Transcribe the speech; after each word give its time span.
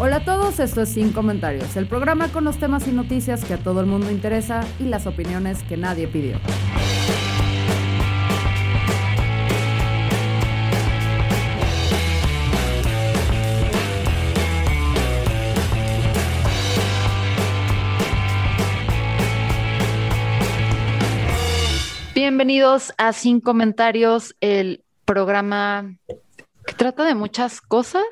Hola 0.00 0.18
a 0.18 0.24
todos, 0.24 0.60
esto 0.60 0.82
es 0.82 0.90
Sin 0.90 1.12
Comentarios, 1.12 1.76
el 1.76 1.88
programa 1.88 2.28
con 2.28 2.44
los 2.44 2.56
temas 2.56 2.86
y 2.86 2.92
noticias 2.92 3.44
que 3.44 3.54
a 3.54 3.58
todo 3.58 3.80
el 3.80 3.86
mundo 3.86 4.12
interesa 4.12 4.64
y 4.78 4.84
las 4.84 5.08
opiniones 5.08 5.64
que 5.64 5.76
nadie 5.76 6.06
pidió. 6.06 6.38
Bienvenidos 22.14 22.94
a 22.98 23.12
Sin 23.12 23.40
Comentarios, 23.40 24.36
el 24.40 24.84
programa 25.04 25.96
que 26.64 26.74
trata 26.76 27.04
de 27.04 27.16
muchas 27.16 27.60
cosas, 27.60 28.04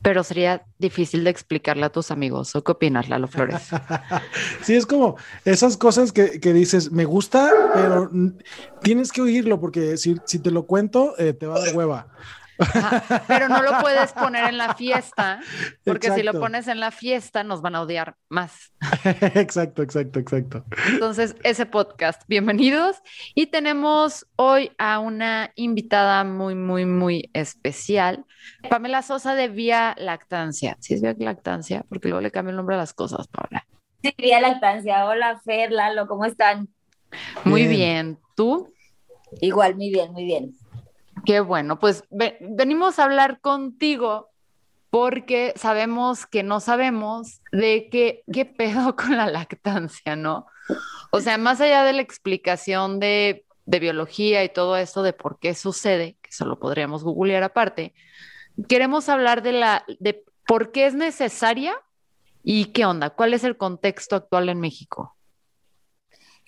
pero 0.00 0.24
sería 0.24 0.64
difícil 0.78 1.24
de 1.24 1.30
explicarle 1.30 1.84
a 1.84 1.90
tus 1.90 2.10
amigos. 2.10 2.54
¿O 2.56 2.64
qué 2.64 2.72
opinas, 2.72 3.08
Lalo 3.08 3.28
Flores? 3.28 3.68
Sí, 4.62 4.74
es 4.74 4.86
como 4.86 5.16
esas 5.44 5.76
cosas 5.76 6.12
que, 6.12 6.40
que 6.40 6.52
dices, 6.52 6.92
me 6.92 7.04
gusta, 7.04 7.50
pero 7.74 8.10
tienes 8.80 9.10
que 9.10 9.20
oírlo 9.20 9.60
porque 9.60 9.96
si, 9.96 10.16
si 10.24 10.38
te 10.38 10.50
lo 10.50 10.66
cuento, 10.66 11.14
eh, 11.18 11.32
te 11.32 11.46
va 11.46 11.56
a 11.56 11.60
dar 11.60 11.74
hueva. 11.74 12.08
Ajá, 12.62 13.24
pero 13.26 13.48
no 13.48 13.62
lo 13.62 13.80
puedes 13.80 14.12
poner 14.12 14.44
en 14.48 14.58
la 14.58 14.74
fiesta, 14.74 15.40
porque 15.84 16.10
si 16.12 16.22
lo 16.22 16.32
pones 16.32 16.68
en 16.68 16.80
la 16.80 16.90
fiesta 16.90 17.44
nos 17.44 17.60
van 17.62 17.74
a 17.74 17.82
odiar 17.82 18.16
más. 18.28 18.72
exacto, 19.34 19.82
exacto, 19.82 20.20
exacto. 20.20 20.64
Entonces, 20.88 21.34
ese 21.42 21.66
podcast, 21.66 22.22
bienvenidos. 22.28 22.96
Y 23.34 23.46
tenemos 23.46 24.26
hoy 24.36 24.72
a 24.78 25.00
una 25.00 25.52
invitada 25.56 26.24
muy, 26.24 26.54
muy, 26.54 26.86
muy 26.86 27.30
especial, 27.32 28.24
Pamela 28.68 29.02
Sosa 29.02 29.34
de 29.34 29.48
Vía 29.48 29.94
Lactancia. 29.98 30.76
¿Sí 30.80 30.94
es 30.94 31.02
Vía 31.02 31.14
Lactancia? 31.18 31.84
Porque 31.88 32.08
luego 32.08 32.22
le 32.22 32.30
cambio 32.30 32.50
el 32.50 32.56
nombre 32.56 32.76
a 32.76 32.78
las 32.78 32.94
cosas, 32.94 33.26
Paula. 33.28 33.66
Sí, 34.02 34.14
Vía 34.18 34.40
Lactancia. 34.40 35.06
Hola, 35.06 35.40
Fer, 35.44 35.72
Lalo, 35.72 36.06
¿cómo 36.06 36.24
están? 36.24 36.68
Muy 37.44 37.62
Bien. 37.62 37.76
bien. 37.76 38.18
¿Tú? 38.36 38.72
Igual, 39.40 39.76
muy 39.76 39.90
bien, 39.90 40.12
muy 40.12 40.24
bien. 40.24 40.54
Qué 41.24 41.40
bueno. 41.40 41.78
Pues 41.78 42.04
ve- 42.10 42.36
venimos 42.40 42.98
a 42.98 43.04
hablar 43.04 43.40
contigo 43.40 44.30
porque 44.90 45.54
sabemos 45.56 46.26
que 46.26 46.42
no 46.42 46.60
sabemos 46.60 47.40
de 47.50 47.88
qué, 47.90 48.24
qué 48.32 48.44
pedo 48.44 48.96
con 48.96 49.16
la 49.16 49.26
lactancia, 49.26 50.16
¿no? 50.16 50.46
O 51.10 51.20
sea, 51.20 51.38
más 51.38 51.60
allá 51.60 51.84
de 51.84 51.92
la 51.94 52.02
explicación 52.02 53.00
de, 53.00 53.46
de 53.66 53.80
biología 53.80 54.44
y 54.44 54.48
todo 54.48 54.76
esto 54.76 55.02
de 55.02 55.12
por 55.12 55.38
qué 55.38 55.54
sucede, 55.54 56.16
que 56.22 56.30
eso 56.30 56.44
lo 56.44 56.58
podríamos 56.58 57.04
googlear 57.04 57.42
aparte, 57.42 57.94
queremos 58.68 59.08
hablar 59.08 59.42
de 59.42 59.52
la, 59.52 59.84
de 59.98 60.24
por 60.46 60.72
qué 60.72 60.86
es 60.86 60.94
necesaria 60.94 61.74
y 62.42 62.66
qué 62.66 62.84
onda, 62.84 63.10
cuál 63.10 63.34
es 63.34 63.44
el 63.44 63.56
contexto 63.56 64.16
actual 64.16 64.48
en 64.48 64.60
México. 64.60 65.16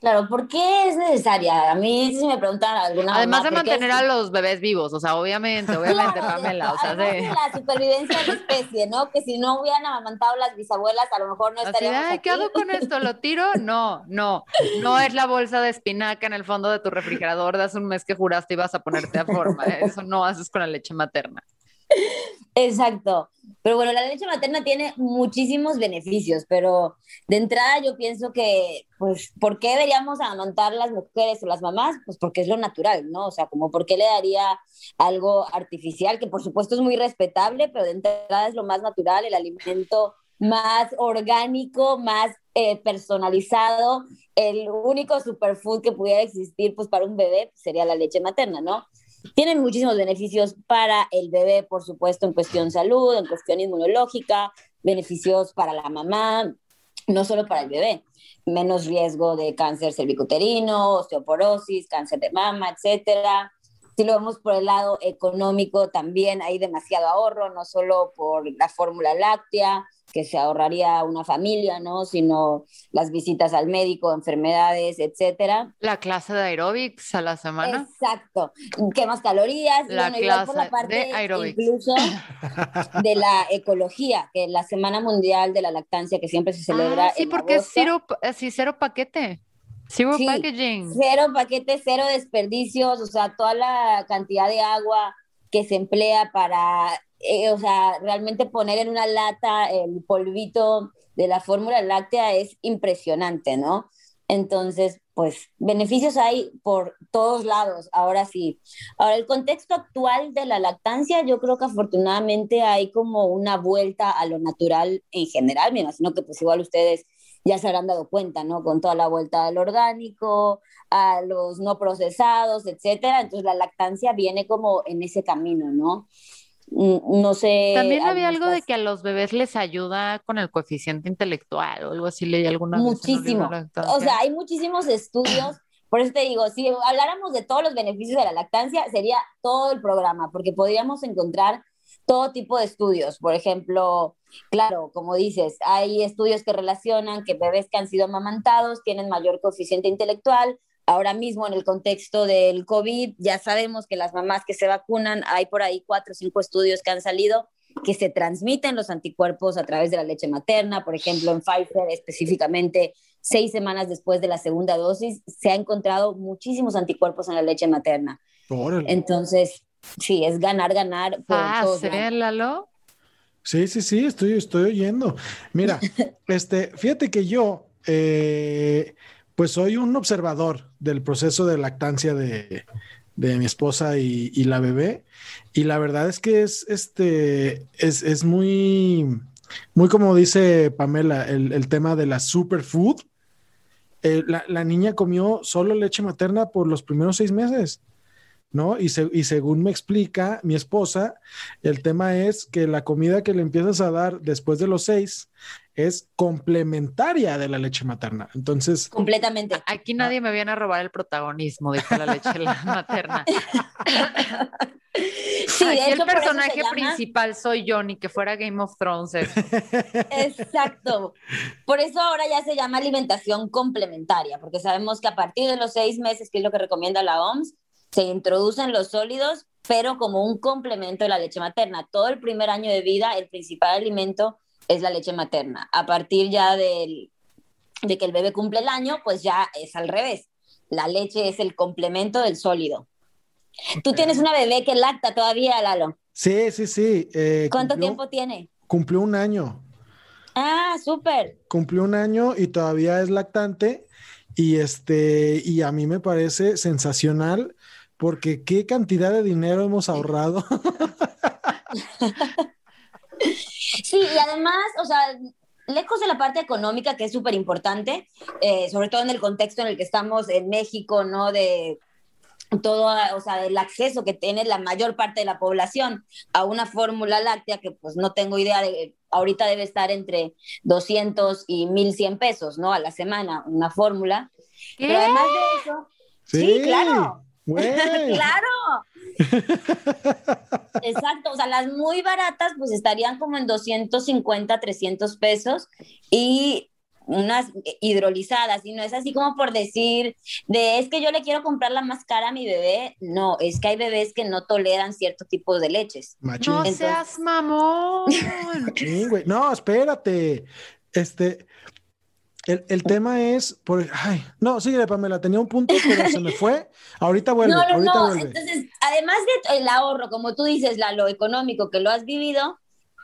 Claro, 0.00 0.28
¿por 0.28 0.48
qué 0.48 0.88
es 0.88 0.96
necesaria? 0.98 1.70
A 1.70 1.74
mí 1.74 2.14
si 2.14 2.26
me 2.26 2.36
preguntan 2.36 2.76
alguna 2.76 3.16
Además 3.16 3.38
mamá, 3.42 3.50
de 3.50 3.56
¿por 3.56 3.64
qué 3.64 3.70
mantener 3.70 3.90
es- 3.90 3.96
a 3.96 4.02
los 4.02 4.30
bebés 4.30 4.60
vivos, 4.60 4.92
o 4.92 5.00
sea, 5.00 5.16
obviamente, 5.16 5.72
obviamente, 5.78 6.20
Claro, 6.20 6.34
Pamela, 6.34 6.72
o 6.74 6.78
sea, 6.78 6.90
además 6.90 7.14
sí. 7.14 7.20
de 7.22 7.28
la 7.30 7.52
supervivencia 7.58 8.18
de 8.18 8.26
la 8.26 8.32
especie, 8.34 8.86
¿no? 8.86 9.10
Que 9.10 9.22
si 9.22 9.38
no 9.38 9.60
hubieran 9.60 9.86
amamantado 9.86 10.36
las 10.36 10.54
bisabuelas, 10.56 11.06
a 11.10 11.18
lo 11.20 11.28
mejor 11.28 11.54
no 11.54 11.60
Así 11.60 11.68
estaríamos 11.70 12.00
"Ay, 12.10 12.18
¿qué 12.18 12.30
aquí". 12.30 12.40
hago 12.40 12.50
con 12.52 12.70
esto? 12.70 12.98
¿Lo 12.98 13.16
tiro? 13.16 13.46
No, 13.58 14.02
no. 14.06 14.44
No 14.82 14.98
es 15.00 15.14
la 15.14 15.24
bolsa 15.26 15.62
de 15.62 15.70
espinaca 15.70 16.26
en 16.26 16.34
el 16.34 16.44
fondo 16.44 16.68
de 16.70 16.80
tu 16.80 16.90
refrigerador 16.90 17.56
de 17.56 17.62
hace 17.64 17.78
un 17.78 17.86
mes 17.86 18.04
que 18.04 18.14
juraste 18.14 18.54
ibas 18.54 18.74
a 18.74 18.80
ponerte 18.80 19.18
a 19.20 19.24
forma. 19.24 19.64
Eso 19.64 20.02
no 20.02 20.24
haces 20.26 20.50
con 20.50 20.60
la 20.60 20.66
leche 20.66 20.92
materna. 20.92 21.42
Exacto. 22.54 23.30
Pero 23.64 23.76
bueno, 23.76 23.92
la 23.94 24.06
leche 24.06 24.26
materna 24.26 24.62
tiene 24.62 24.92
muchísimos 24.98 25.78
beneficios, 25.78 26.44
pero 26.46 26.96
de 27.28 27.38
entrada 27.38 27.80
yo 27.82 27.96
pienso 27.96 28.30
que, 28.30 28.86
pues, 28.98 29.32
¿por 29.40 29.58
qué 29.58 29.70
deberíamos 29.70 30.20
amamantar 30.20 30.74
las 30.74 30.90
mujeres 30.90 31.42
o 31.42 31.46
las 31.46 31.62
mamás? 31.62 31.96
Pues 32.04 32.18
porque 32.18 32.42
es 32.42 32.48
lo 32.48 32.58
natural, 32.58 33.10
¿no? 33.10 33.26
O 33.26 33.30
sea, 33.30 33.46
como 33.46 33.70
por 33.70 33.86
qué 33.86 33.96
le 33.96 34.04
daría 34.04 34.60
algo 34.98 35.46
artificial, 35.50 36.18
que 36.18 36.26
por 36.26 36.42
supuesto 36.42 36.74
es 36.74 36.82
muy 36.82 36.96
respetable, 36.96 37.70
pero 37.70 37.86
de 37.86 37.92
entrada 37.92 38.48
es 38.48 38.54
lo 38.54 38.64
más 38.64 38.82
natural, 38.82 39.24
el 39.24 39.32
alimento 39.32 40.14
más 40.38 40.94
orgánico, 40.98 41.96
más 41.96 42.36
eh, 42.52 42.76
personalizado, 42.82 44.04
el 44.34 44.68
único 44.68 45.18
superfood 45.20 45.80
que 45.80 45.92
pudiera 45.92 46.20
existir, 46.20 46.74
pues, 46.74 46.88
para 46.88 47.06
un 47.06 47.16
bebé 47.16 47.50
sería 47.54 47.86
la 47.86 47.94
leche 47.94 48.20
materna, 48.20 48.60
¿no? 48.60 48.84
Tienen 49.34 49.60
muchísimos 49.60 49.96
beneficios 49.96 50.54
para 50.66 51.08
el 51.10 51.30
bebé, 51.30 51.62
por 51.62 51.82
supuesto, 51.82 52.26
en 52.26 52.34
cuestión 52.34 52.70
salud, 52.70 53.16
en 53.16 53.26
cuestión 53.26 53.58
inmunológica, 53.58 54.52
beneficios 54.82 55.54
para 55.54 55.72
la 55.72 55.88
mamá, 55.88 56.54
no 57.06 57.24
solo 57.24 57.46
para 57.46 57.62
el 57.62 57.70
bebé, 57.70 58.04
menos 58.44 58.86
riesgo 58.86 59.36
de 59.36 59.54
cáncer 59.54 59.92
cervicuterino, 59.92 60.96
osteoporosis, 60.96 61.88
cáncer 61.88 62.20
de 62.20 62.30
mama, 62.32 62.70
etcétera. 62.70 63.52
Si 63.96 64.04
lo 64.04 64.14
vemos 64.14 64.38
por 64.40 64.54
el 64.54 64.64
lado 64.64 64.98
económico, 65.00 65.88
también 65.90 66.42
hay 66.42 66.58
demasiado 66.58 67.06
ahorro, 67.06 67.52
no 67.54 67.64
solo 67.64 68.12
por 68.16 68.44
la 68.58 68.68
fórmula 68.68 69.14
láctea, 69.14 69.86
que 70.12 70.24
se 70.24 70.36
ahorraría 70.38 71.02
una 71.04 71.24
familia, 71.24 71.80
¿no? 71.80 72.04
Sino 72.04 72.64
las 72.92 73.10
visitas 73.10 73.52
al 73.54 73.66
médico, 73.68 74.12
enfermedades, 74.12 74.98
etcétera. 74.98 75.74
La 75.80 75.96
clase 75.98 76.32
de 76.34 76.42
aeróbics 76.42 77.14
a 77.14 77.20
la 77.20 77.36
semana. 77.36 77.86
Exacto. 77.88 78.52
Quemas 78.94 79.20
calorías. 79.22 79.88
La 79.88 80.10
bueno, 80.10 80.18
igual 80.24 80.46
por 80.46 80.54
la 80.56 80.68
clase 80.68 80.70
parte 80.70 80.94
de 81.06 81.12
aeróbics. 81.14 81.58
incluso 81.58 81.94
de 83.02 83.14
la 83.16 83.46
ecología, 83.50 84.30
que 84.32 84.46
la 84.48 84.62
Semana 84.62 85.00
Mundial 85.00 85.52
de 85.52 85.62
la 85.62 85.70
Lactancia 85.70 86.20
que 86.20 86.28
siempre 86.28 86.52
se 86.52 86.62
celebra 86.64 87.06
Ah, 87.06 87.12
sí, 87.16 87.24
en 87.24 87.30
porque 87.30 87.56
es 87.56 87.68
cero, 87.72 88.02
pa- 88.06 88.18
sí, 88.32 88.50
cero 88.50 88.76
paquete. 88.78 89.40
Zero 89.88 90.16
Sí, 90.16 90.26
packaging. 90.26 90.92
Cero 90.94 91.32
paquetes, 91.32 91.82
cero 91.84 92.04
desperdicios, 92.10 93.00
o 93.00 93.06
sea, 93.06 93.34
toda 93.36 93.54
la 93.54 94.04
cantidad 94.08 94.48
de 94.48 94.60
agua 94.60 95.14
que 95.50 95.64
se 95.64 95.76
emplea 95.76 96.30
para, 96.32 96.88
eh, 97.20 97.50
o 97.50 97.58
sea, 97.58 97.98
realmente 98.00 98.46
poner 98.46 98.78
en 98.78 98.88
una 98.88 99.06
lata 99.06 99.70
el 99.70 100.02
polvito 100.06 100.90
de 101.16 101.28
la 101.28 101.40
fórmula 101.40 101.80
láctea 101.82 102.34
es 102.34 102.56
impresionante, 102.62 103.56
¿no? 103.56 103.88
Entonces, 104.26 105.00
pues, 105.12 105.50
beneficios 105.58 106.16
hay 106.16 106.50
por 106.62 106.96
todos 107.10 107.44
lados, 107.44 107.88
ahora 107.92 108.24
sí. 108.24 108.60
Ahora, 108.98 109.16
el 109.16 109.26
contexto 109.26 109.74
actual 109.74 110.32
de 110.32 110.46
la 110.46 110.58
lactancia, 110.58 111.24
yo 111.24 111.38
creo 111.40 111.58
que 111.58 111.66
afortunadamente 111.66 112.62
hay 112.62 112.90
como 112.90 113.26
una 113.26 113.58
vuelta 113.58 114.10
a 114.10 114.26
lo 114.26 114.38
natural 114.38 115.04
en 115.12 115.26
general, 115.26 115.72
me 115.72 115.80
imagino 115.80 116.14
que 116.14 116.22
pues 116.22 116.40
igual 116.40 116.60
ustedes 116.60 117.06
ya 117.44 117.58
se 117.58 117.66
habrán 117.68 117.86
dado 117.86 118.08
cuenta, 118.08 118.42
¿no? 118.42 118.62
Con 118.64 118.80
toda 118.80 118.94
la 118.94 119.06
vuelta 119.06 119.46
al 119.46 119.58
orgánico, 119.58 120.60
a 120.90 121.20
los 121.22 121.60
no 121.60 121.78
procesados, 121.78 122.66
etcétera. 122.66 123.20
Entonces 123.20 123.44
la 123.44 123.54
lactancia 123.54 124.12
viene 124.14 124.46
como 124.46 124.82
en 124.86 125.02
ese 125.02 125.22
camino, 125.22 125.70
¿no? 125.70 126.08
Mm, 126.68 127.20
No 127.20 127.34
sé. 127.34 127.72
También 127.74 128.02
había 128.02 128.28
algo 128.28 128.46
de 128.46 128.62
que 128.62 128.74
a 128.74 128.78
los 128.78 129.02
bebés 129.02 129.32
les 129.32 129.56
ayuda 129.56 130.20
con 130.20 130.38
el 130.38 130.50
coeficiente 130.50 131.08
intelectual 131.08 131.84
o 131.84 131.92
algo 131.92 132.06
así 132.06 132.24
leí 132.24 132.46
alguna 132.46 132.78
vez 132.78 132.86
en 132.86 132.92
Muchísimo. 132.92 133.48
de 133.48 133.68
O 133.88 134.00
sea, 134.00 134.18
hay 134.20 134.30
muchísimos 134.30 134.86
estudios. 134.88 135.56
Por 135.90 136.00
eso 136.00 136.12
te 136.12 136.20
digo, 136.20 136.48
si 136.48 136.66
habláramos 136.68 137.32
de 137.32 137.42
todos 137.42 137.62
los 137.62 137.74
beneficios 137.74 138.18
de 138.18 138.24
la 138.24 138.32
lactancia, 138.32 138.84
sería 138.90 139.18
todo 139.42 139.70
el 139.70 139.80
programa, 139.80 140.30
porque 140.32 140.52
podríamos 140.52 141.02
encontrar 141.04 141.62
todo 142.06 142.32
tipo 142.32 142.58
de 142.58 142.64
estudios. 142.64 143.18
Por 143.18 143.34
ejemplo, 143.34 144.16
claro, 144.50 144.90
como 144.92 145.14
dices, 145.14 145.56
hay 145.60 146.02
estudios 146.02 146.42
que 146.42 146.52
relacionan 146.52 147.24
que 147.24 147.34
bebés 147.34 147.68
que 147.70 147.78
han 147.78 147.88
sido 147.88 148.04
amamantados 148.06 148.82
tienen 148.84 149.08
mayor 149.08 149.40
coeficiente 149.40 149.88
intelectual. 149.88 150.58
Ahora 150.86 151.14
mismo, 151.14 151.46
en 151.46 151.54
el 151.54 151.64
contexto 151.64 152.26
del 152.26 152.66
COVID, 152.66 153.14
ya 153.18 153.38
sabemos 153.38 153.86
que 153.86 153.96
las 153.96 154.12
mamás 154.12 154.42
que 154.46 154.52
se 154.52 154.66
vacunan, 154.66 155.22
hay 155.26 155.46
por 155.46 155.62
ahí 155.62 155.82
cuatro 155.86 156.12
o 156.12 156.14
cinco 156.14 156.40
estudios 156.40 156.82
que 156.82 156.90
han 156.90 157.00
salido 157.00 157.48
que 157.84 157.94
se 157.94 158.08
transmiten 158.08 158.76
los 158.76 158.88
anticuerpos 158.90 159.56
a 159.56 159.64
través 159.64 159.90
de 159.90 159.96
la 159.96 160.04
leche 160.04 160.28
materna. 160.28 160.84
Por 160.84 160.94
ejemplo, 160.94 161.32
en 161.32 161.40
Pfizer 161.40 161.88
específicamente, 161.90 162.94
seis 163.20 163.50
semanas 163.50 163.88
después 163.88 164.20
de 164.20 164.28
la 164.28 164.38
segunda 164.38 164.76
dosis, 164.76 165.22
se 165.26 165.50
ha 165.50 165.54
encontrado 165.54 166.14
muchísimos 166.14 166.76
anticuerpos 166.76 167.28
en 167.28 167.34
la 167.34 167.42
leche 167.42 167.66
materna. 167.66 168.20
Órale. 168.48 168.92
Entonces, 168.92 169.64
sí, 170.00 170.24
es 170.24 170.38
ganar, 170.38 170.72
ganar 170.72 171.24
por 171.26 171.36
Ah, 171.38 171.60
todos 171.64 171.80
¿sí. 171.80 171.88
Lalo? 171.88 172.68
Sí, 173.44 173.68
sí, 173.68 173.82
sí, 173.82 174.06
estoy, 174.06 174.32
estoy 174.34 174.64
oyendo. 174.70 175.16
Mira, 175.52 175.80
este, 176.28 176.72
fíjate 176.76 177.10
que 177.10 177.26
yo, 177.26 177.68
eh, 177.86 178.94
pues 179.34 179.50
soy 179.52 179.76
un 179.76 179.94
observador 179.96 180.70
del 180.78 181.02
proceso 181.02 181.44
de 181.46 181.58
lactancia 181.58 182.14
de, 182.14 182.64
de 183.16 183.38
mi 183.38 183.44
esposa 183.44 183.98
y, 183.98 184.30
y 184.34 184.44
la 184.44 184.60
bebé. 184.60 185.04
Y 185.52 185.64
la 185.64 185.78
verdad 185.78 186.08
es 186.08 186.20
que 186.20 186.42
es, 186.42 186.64
este, 186.68 187.68
es, 187.78 188.02
es 188.02 188.24
muy, 188.24 189.20
muy 189.74 189.88
como 189.90 190.14
dice 190.14 190.70
Pamela, 190.70 191.28
el, 191.28 191.52
el 191.52 191.68
tema 191.68 191.96
de 191.96 192.06
la 192.06 192.20
superfood. 192.20 193.02
Eh, 194.02 194.22
la, 194.26 194.44
la 194.48 194.64
niña 194.64 194.94
comió 194.94 195.40
solo 195.42 195.74
leche 195.74 196.02
materna 196.02 196.46
por 196.50 196.66
los 196.66 196.82
primeros 196.82 197.16
seis 197.16 197.32
meses. 197.32 197.80
¿No? 198.54 198.78
Y, 198.80 198.88
se- 198.88 199.10
y 199.12 199.24
según 199.24 199.62
me 199.62 199.70
explica 199.70 200.40
mi 200.42 200.54
esposa, 200.54 201.16
el 201.62 201.82
tema 201.82 202.16
es 202.16 202.46
que 202.46 202.66
la 202.66 202.84
comida 202.84 203.22
que 203.22 203.34
le 203.34 203.42
empiezas 203.42 203.82
a 203.82 203.90
dar 203.90 204.20
después 204.20 204.58
de 204.58 204.66
los 204.68 204.84
seis 204.84 205.28
es 205.74 206.08
complementaria 206.16 207.36
de 207.36 207.48
la 207.48 207.58
leche 207.58 207.84
materna. 207.84 208.28
Entonces, 208.34 208.88
Completamente. 208.88 209.60
Aquí 209.66 209.92
nadie 209.92 210.20
me 210.20 210.30
viene 210.32 210.52
a 210.52 210.54
robar 210.54 210.80
el 210.82 210.90
protagonismo, 210.90 211.72
dijo 211.72 211.96
la 211.96 212.06
leche 212.06 212.38
la 212.38 212.54
materna. 212.64 213.24
Sí, 215.48 215.64
de 215.64 215.82
Aquí 215.82 215.90
el 215.92 215.98
personaje 216.06 216.56
llama- 216.58 216.70
principal 216.70 217.34
soy 217.34 217.64
yo, 217.64 217.82
ni 217.82 217.96
que 217.96 218.08
fuera 218.08 218.36
Game 218.36 218.62
of 218.62 218.76
Thrones. 218.78 219.14
eso. 219.14 219.40
Exacto. 220.10 221.14
Por 221.66 221.80
eso 221.80 222.00
ahora 222.00 222.22
ya 222.30 222.44
se 222.44 222.54
llama 222.54 222.78
alimentación 222.78 223.48
complementaria, 223.48 224.38
porque 224.38 224.60
sabemos 224.60 225.00
que 225.00 225.08
a 225.08 225.16
partir 225.16 225.50
de 225.50 225.56
los 225.56 225.72
seis 225.72 225.98
meses, 225.98 226.30
que 226.30 226.38
es 226.38 226.44
lo 226.44 226.52
que 226.52 226.58
recomienda 226.58 227.02
la 227.02 227.20
OMS, 227.20 227.54
se 227.94 228.02
introducen 228.02 228.72
los 228.72 228.88
sólidos, 228.88 229.46
pero 229.68 229.96
como 229.98 230.24
un 230.24 230.38
complemento 230.38 231.04
de 231.04 231.08
la 231.08 231.18
leche 231.18 231.40
materna. 231.40 231.88
Todo 231.90 232.08
el 232.08 232.18
primer 232.20 232.50
año 232.50 232.70
de 232.70 232.80
vida, 232.82 233.16
el 233.16 233.28
principal 233.28 233.76
alimento 233.76 234.38
es 234.68 234.82
la 234.82 234.90
leche 234.90 235.12
materna. 235.12 235.68
A 235.72 235.86
partir 235.86 236.30
ya 236.30 236.56
del, 236.56 237.10
de 237.82 237.96
que 237.98 238.04
el 238.04 238.12
bebé 238.12 238.32
cumple 238.32 238.60
el 238.60 238.68
año, 238.68 238.98
pues 239.04 239.22
ya 239.22 239.48
es 239.60 239.76
al 239.76 239.88
revés. 239.88 240.28
La 240.70 240.88
leche 240.88 241.28
es 241.28 241.38
el 241.40 241.54
complemento 241.54 242.20
del 242.22 242.36
sólido. 242.36 242.88
Tú 243.84 243.92
tienes 243.92 244.18
una 244.18 244.32
bebé 244.32 244.64
que 244.64 244.74
lacta 244.74 245.14
todavía, 245.14 245.62
Lalo. 245.62 245.96
sí, 246.12 246.50
sí, 246.50 246.66
sí. 246.66 247.08
eh, 247.14 247.48
¿Cuánto 247.52 247.74
cumplió- 247.74 247.80
tiempo 247.88 248.08
tiene? 248.08 248.48
Cumplió 248.66 249.00
un 249.00 249.14
año. 249.14 249.62
Ah, 250.34 250.74
súper. 250.84 251.38
Cumplió 251.48 251.84
un 251.84 251.94
año 251.94 252.34
y 252.36 252.48
todavía 252.48 253.00
es 253.00 253.10
lactante. 253.10 253.86
Y 254.34 254.56
este, 254.56 255.40
y 255.44 255.62
a 255.62 255.70
mí 255.70 255.86
me 255.86 256.00
parece 256.00 256.56
sensacional 256.56 257.53
porque 257.96 258.44
qué 258.44 258.66
cantidad 258.66 259.12
de 259.12 259.22
dinero 259.22 259.64
hemos 259.64 259.88
ahorrado. 259.88 260.44
Sí, 263.82 263.98
y 263.98 264.18
además, 264.18 264.64
o 264.80 264.84
sea, 264.84 265.18
lejos 265.66 266.00
de 266.00 266.06
la 266.06 266.18
parte 266.18 266.40
económica, 266.40 266.96
que 266.96 267.04
es 267.04 267.12
súper 267.12 267.34
importante, 267.34 268.08
eh, 268.40 268.68
sobre 268.70 268.88
todo 268.88 269.02
en 269.02 269.10
el 269.10 269.20
contexto 269.20 269.62
en 269.62 269.68
el 269.68 269.76
que 269.76 269.82
estamos 269.82 270.28
en 270.28 270.48
México, 270.48 271.04
¿no? 271.04 271.32
De 271.32 271.78
todo, 272.62 272.86
o 273.16 273.20
sea, 273.20 273.44
el 273.44 273.58
acceso 273.58 274.04
que 274.04 274.14
tiene 274.14 274.44
la 274.44 274.58
mayor 274.58 274.94
parte 274.94 275.20
de 275.20 275.26
la 275.26 275.38
población 275.38 276.06
a 276.32 276.44
una 276.44 276.66
fórmula 276.66 277.20
láctea 277.20 277.58
que 277.58 277.72
pues 277.72 277.96
no 277.96 278.12
tengo 278.12 278.38
idea 278.38 278.62
de, 278.62 278.94
ahorita 279.10 279.46
debe 279.46 279.62
estar 279.62 279.90
entre 279.90 280.34
200 280.62 281.44
y 281.48 281.66
1100 281.66 282.18
pesos, 282.18 282.58
¿no? 282.58 282.72
A 282.72 282.78
la 282.78 282.90
semana, 282.90 283.42
una 283.46 283.70
fórmula. 283.70 284.30
Pero 284.78 284.96
además 284.96 285.24
de 285.24 285.60
eso, 285.62 285.88
Sí, 286.24 286.60
claro. 286.62 287.23
¡Claro! 288.14 288.48
Exacto, 290.82 291.30
o 291.32 291.36
sea, 291.36 291.46
las 291.46 291.68
muy 291.72 292.02
baratas 292.02 292.52
pues 292.58 292.72
estarían 292.72 293.18
como 293.18 293.36
en 293.36 293.46
250, 293.46 294.60
300 294.60 295.16
pesos 295.18 295.68
y 296.10 296.70
unas 297.06 297.48
hidrolizadas, 297.82 298.62
y 298.64 298.72
no 298.72 298.82
es 298.82 298.94
así 298.94 299.12
como 299.12 299.36
por 299.36 299.52
decir, 299.52 300.16
de 300.46 300.78
es 300.78 300.88
que 300.88 301.02
yo 301.02 301.10
le 301.10 301.20
quiero 301.20 301.42
comprar 301.42 301.70
la 301.70 301.82
más 301.82 302.04
cara 302.06 302.28
a 302.28 302.32
mi 302.32 302.46
bebé, 302.46 302.96
no, 302.98 303.36
es 303.40 303.60
que 303.60 303.68
hay 303.68 303.76
bebés 303.76 304.14
que 304.14 304.24
no 304.24 304.46
toleran 304.46 304.94
cierto 304.94 305.26
tipo 305.26 305.58
de 305.60 305.68
leches. 305.68 306.16
Machín. 306.20 306.54
No 306.54 306.58
Entonces- 306.64 306.78
seas 306.78 307.18
mamón. 307.18 308.06
Güey. 309.10 309.24
No, 309.26 309.52
espérate. 309.52 310.44
Este, 310.94 311.46
el, 312.46 312.64
el 312.68 312.82
tema 312.82 313.20
es, 313.22 313.54
por, 313.64 313.86
ay, 313.92 314.24
no, 314.40 314.60
síguele, 314.60 314.86
Pamela, 314.86 315.20
tenía 315.20 315.40
un 315.40 315.48
punto, 315.48 315.74
pero 315.82 316.08
se 316.08 316.20
me 316.20 316.32
fue. 316.32 316.68
Ahorita 317.00 317.32
vuelve, 317.34 317.54
no, 317.54 317.60
no, 317.60 317.74
ahorita 317.74 317.94
no, 317.94 318.06
vuelve. 318.06 318.22
entonces, 318.22 318.66
además 318.80 319.16
del 319.50 319.68
ahorro, 319.68 320.10
como 320.10 320.34
tú 320.34 320.44
dices, 320.44 320.76
la, 320.76 320.92
lo 320.92 321.08
económico 321.08 321.70
que 321.70 321.80
lo 321.80 321.90
has 321.90 322.04
vivido, 322.04 322.58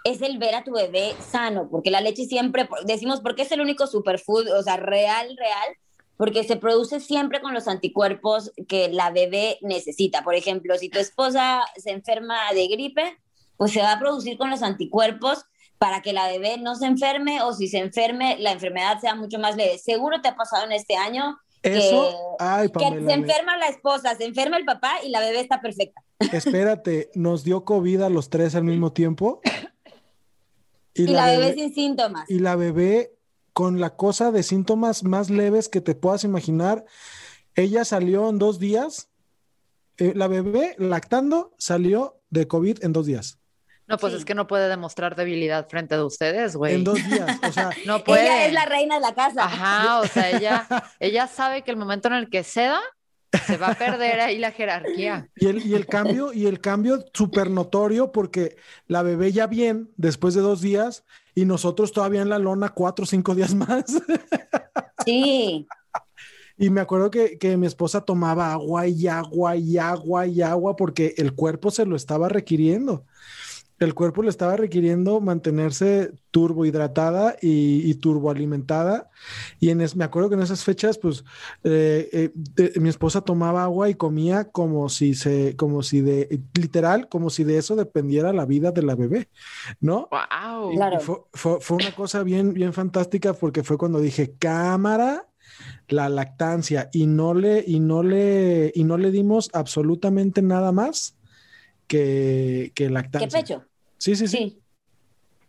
es 0.05 0.23
el 0.23 0.39
ver 0.39 0.55
a 0.55 0.65
tu 0.65 0.73
bebé 0.73 1.15
sano, 1.21 1.69
porque 1.71 1.91
la 1.91 2.01
leche 2.01 2.25
siempre, 2.25 2.69
decimos, 2.85 3.21
porque 3.21 3.43
es 3.43 3.53
el 3.53 3.61
único 3.61 3.87
superfood, 3.87 4.51
o 4.53 4.63
sea, 4.63 4.77
real, 4.77 5.37
real, 5.37 5.77
porque 6.17 6.45
se 6.45 6.57
produce 6.57 7.01
siempre 7.01 7.41
con 7.41 7.55
los 7.55 7.67
anticuerpos 7.67 8.53
que 8.69 8.91
la 8.91 9.11
bebé 9.11 9.59
necesita. 9.63 10.23
Por 10.23 10.35
ejemplo, 10.35 10.77
si 10.77 10.91
tu 10.91 10.99
esposa 10.99 11.63
se 11.77 11.91
enferma 11.91 12.37
de 12.53 12.69
gripe, 12.69 13.19
pues 13.57 13.73
se 13.73 13.81
va 13.81 13.93
a 13.93 13.99
producir 13.99 14.37
con 14.37 14.51
los 14.51 14.63
anticuerpos 14.63 15.45
para 15.81 16.03
que 16.03 16.13
la 16.13 16.27
bebé 16.29 16.59
no 16.59 16.75
se 16.77 16.85
enferme 16.85 17.41
o 17.41 17.55
si 17.55 17.67
se 17.67 17.79
enferme, 17.79 18.37
la 18.39 18.53
enfermedad 18.53 19.01
sea 19.01 19.15
mucho 19.15 19.39
más 19.39 19.57
leve. 19.57 19.79
Seguro 19.79 20.21
te 20.21 20.29
ha 20.29 20.37
pasado 20.37 20.67
en 20.67 20.73
este 20.73 20.95
año 20.97 21.39
Eso, 21.63 22.37
ay, 22.39 22.69
que 22.69 22.73
Pamela, 22.75 22.97
se 23.11 23.17
me- 23.19 23.27
enferma 23.27 23.57
la 23.57 23.69
esposa, 23.69 24.15
se 24.15 24.25
enferma 24.27 24.59
el 24.59 24.67
papá 24.67 24.97
y 25.03 25.09
la 25.09 25.21
bebé 25.21 25.41
está 25.41 25.63
perfecta. 25.63 26.03
espérate, 26.33 27.09
nos 27.15 27.45
dio 27.45 27.65
COVID 27.65 28.03
a 28.03 28.11
los 28.11 28.29
tres 28.29 28.55
al 28.55 28.65
mismo 28.65 28.93
tiempo. 28.93 29.41
Y, 30.93 31.07
la, 31.07 31.27
bebé, 31.27 31.55
sin 31.55 31.73
síntomas. 31.75 32.29
y 32.29 32.41
la 32.41 32.57
bebé 32.57 33.15
con 33.55 33.81
la 33.81 33.97
cosa 33.97 34.31
de 34.33 34.43
síntomas 34.43 35.03
más 35.03 35.31
leves 35.31 35.71
que 35.71 35.81
te 35.81 35.95
puedas 35.95 36.25
imaginar. 36.25 36.85
Ella 37.55 37.87
salió 37.87 38.29
en 38.29 38.39
dos 38.39 38.59
días. 38.59 39.09
eh, 39.97 40.13
la 40.15 40.29
bebé 40.29 40.75
lactando 40.79 41.55
salió 41.59 42.21
de 42.31 42.47
COVID 42.47 42.85
en 42.85 42.93
dos 42.93 43.07
días. 43.07 43.39
No, 43.91 43.99
pues 43.99 44.13
Sí. 44.13 44.19
es 44.21 44.25
que 44.25 44.35
no 44.35 44.47
puede 44.47 44.69
demostrar 44.69 45.17
debilidad 45.17 45.69
frente 45.69 45.97
de 45.97 46.03
ustedes, 46.05 46.57
güey. 46.57 46.77
En 46.77 46.85
dos 46.85 46.97
días. 47.05 47.39
O 47.47 47.53
sea, 47.53 47.71
No 47.87 48.03
puede. 48.05 48.23
Ella 48.23 48.47
es 48.47 48.53
la 48.53 48.65
reina 48.65 48.95
de 48.95 49.01
la 49.01 49.15
casa. 49.15 49.45
Ajá, 49.45 50.01
o 50.01 50.07
sea, 50.07 50.31
ella, 50.31 50.67
ella 51.01 51.27
sabe 51.27 51.63
que 51.63 51.71
el 51.71 51.77
momento 51.77 52.09
en 52.09 52.15
el 52.15 52.31
que 52.31 52.43
ceda, 52.45 52.81
se 53.47 53.57
va 53.59 53.69
a 53.69 53.75
perder 53.75 54.21
ahí 54.21 54.39
la 54.39 54.51
jerarquía. 54.51 55.29
Y 55.37 55.47
el, 55.47 55.65
y 55.65 55.75
el 55.75 55.87
cambio, 55.87 56.33
y 56.33 56.47
el 56.47 56.61
cambio 56.61 57.05
súper 57.15 57.49
notorio 57.51 58.11
porque 58.11 58.57
la 58.89 59.03
bebé 59.03 59.31
ya 59.31 59.47
bien 59.47 59.91
después 59.97 60.35
de 60.35 60.41
dos 60.41 60.61
días 60.61 61.05
y 61.35 61.45
nosotros 61.45 61.93
todavía 61.93 62.23
en 62.23 62.29
la 62.29 62.41
lona 62.41 62.71
cuatro 62.71 63.05
o 63.05 63.07
cinco 63.07 63.35
días 63.35 63.55
más. 63.55 63.85
Sí. 65.07 65.67
Y 66.59 66.69
me 66.69 66.83
acuerdo 66.83 67.11
que, 67.11 67.39
que 67.39 67.57
mi 67.57 67.67
esposa 67.67 68.03
tomaba 68.03 68.53
agua 68.53 68.87
y 68.87 69.07
agua 69.09 69.57
y 69.57 69.79
agua 69.79 70.27
y 70.27 70.43
agua 70.43 70.77
porque 70.77 71.15
el 71.17 71.35
cuerpo 71.35 71.71
se 71.71 71.87
lo 71.87 71.97
estaba 71.97 72.29
requiriendo. 72.29 73.07
El 73.81 73.95
cuerpo 73.95 74.23
le 74.23 74.29
estaba 74.31 74.57
requiriendo 74.57 75.21
mantenerse 75.23 76.13
turbohidratada 76.31 77.37
y, 77.41 77.91
y 77.91 77.95
turboalimentada. 77.95 79.11
Y 79.59 79.71
en 79.71 79.81
es- 79.81 79.97
me 79.97 80.05
acuerdo 80.05 80.29
que 80.29 80.35
en 80.37 80.43
esas 80.43 80.65
fechas, 80.65 80.99
pues, 80.99 81.25
eh, 81.65 82.09
eh, 82.13 82.31
de- 82.35 82.79
mi 82.81 82.91
esposa 82.91 83.23
tomaba 83.23 83.65
agua 83.65 83.89
y 83.91 83.95
comía 83.95 84.45
como 84.51 84.89
si 84.91 85.15
se, 85.15 85.57
como 85.57 85.83
si 85.83 86.03
de, 86.03 86.43
literal, 86.59 87.09
como 87.09 87.31
si 87.31 87.43
de 87.45 87.59
eso 87.59 87.75
dependiera 87.77 88.33
la 88.35 88.47
vida 88.47 88.71
de 88.73 88.83
la 88.83 88.95
bebé, 88.97 89.31
¿no? 89.81 90.09
Wow. 90.11 90.73
Y- 90.73 90.75
y 90.75 90.77
Claro. 90.77 91.01
fue, 91.01 91.17
fue- 91.33 91.61
fue 91.61 91.77
una 91.79 91.95
cosa 91.95 92.23
bien, 92.23 92.53
bien 92.55 92.73
fantástica 92.75 93.33
porque 93.35 93.63
fue 93.65 93.79
cuando 93.79 94.01
dije, 94.01 94.35
cámara, 94.39 95.27
la 95.89 96.09
lactancia, 96.09 96.91
y 96.93 97.07
no 97.07 97.35
le, 97.35 97.65
y 97.67 97.81
no 97.81 98.03
le, 98.03 98.73
y 98.75 98.85
no 98.85 98.99
le 98.99 99.11
dimos 99.11 99.51
absolutamente 99.53 100.43
nada 100.43 100.73
más 100.73 101.17
que, 101.87 102.73
que 102.75 102.85
¿Qué 102.85 102.91
lactancia. 102.91 103.41
pecho? 103.41 103.70
Sí, 104.01 104.17
sí, 104.17 104.27
sí. 104.27 104.37
Sí. 104.37 104.63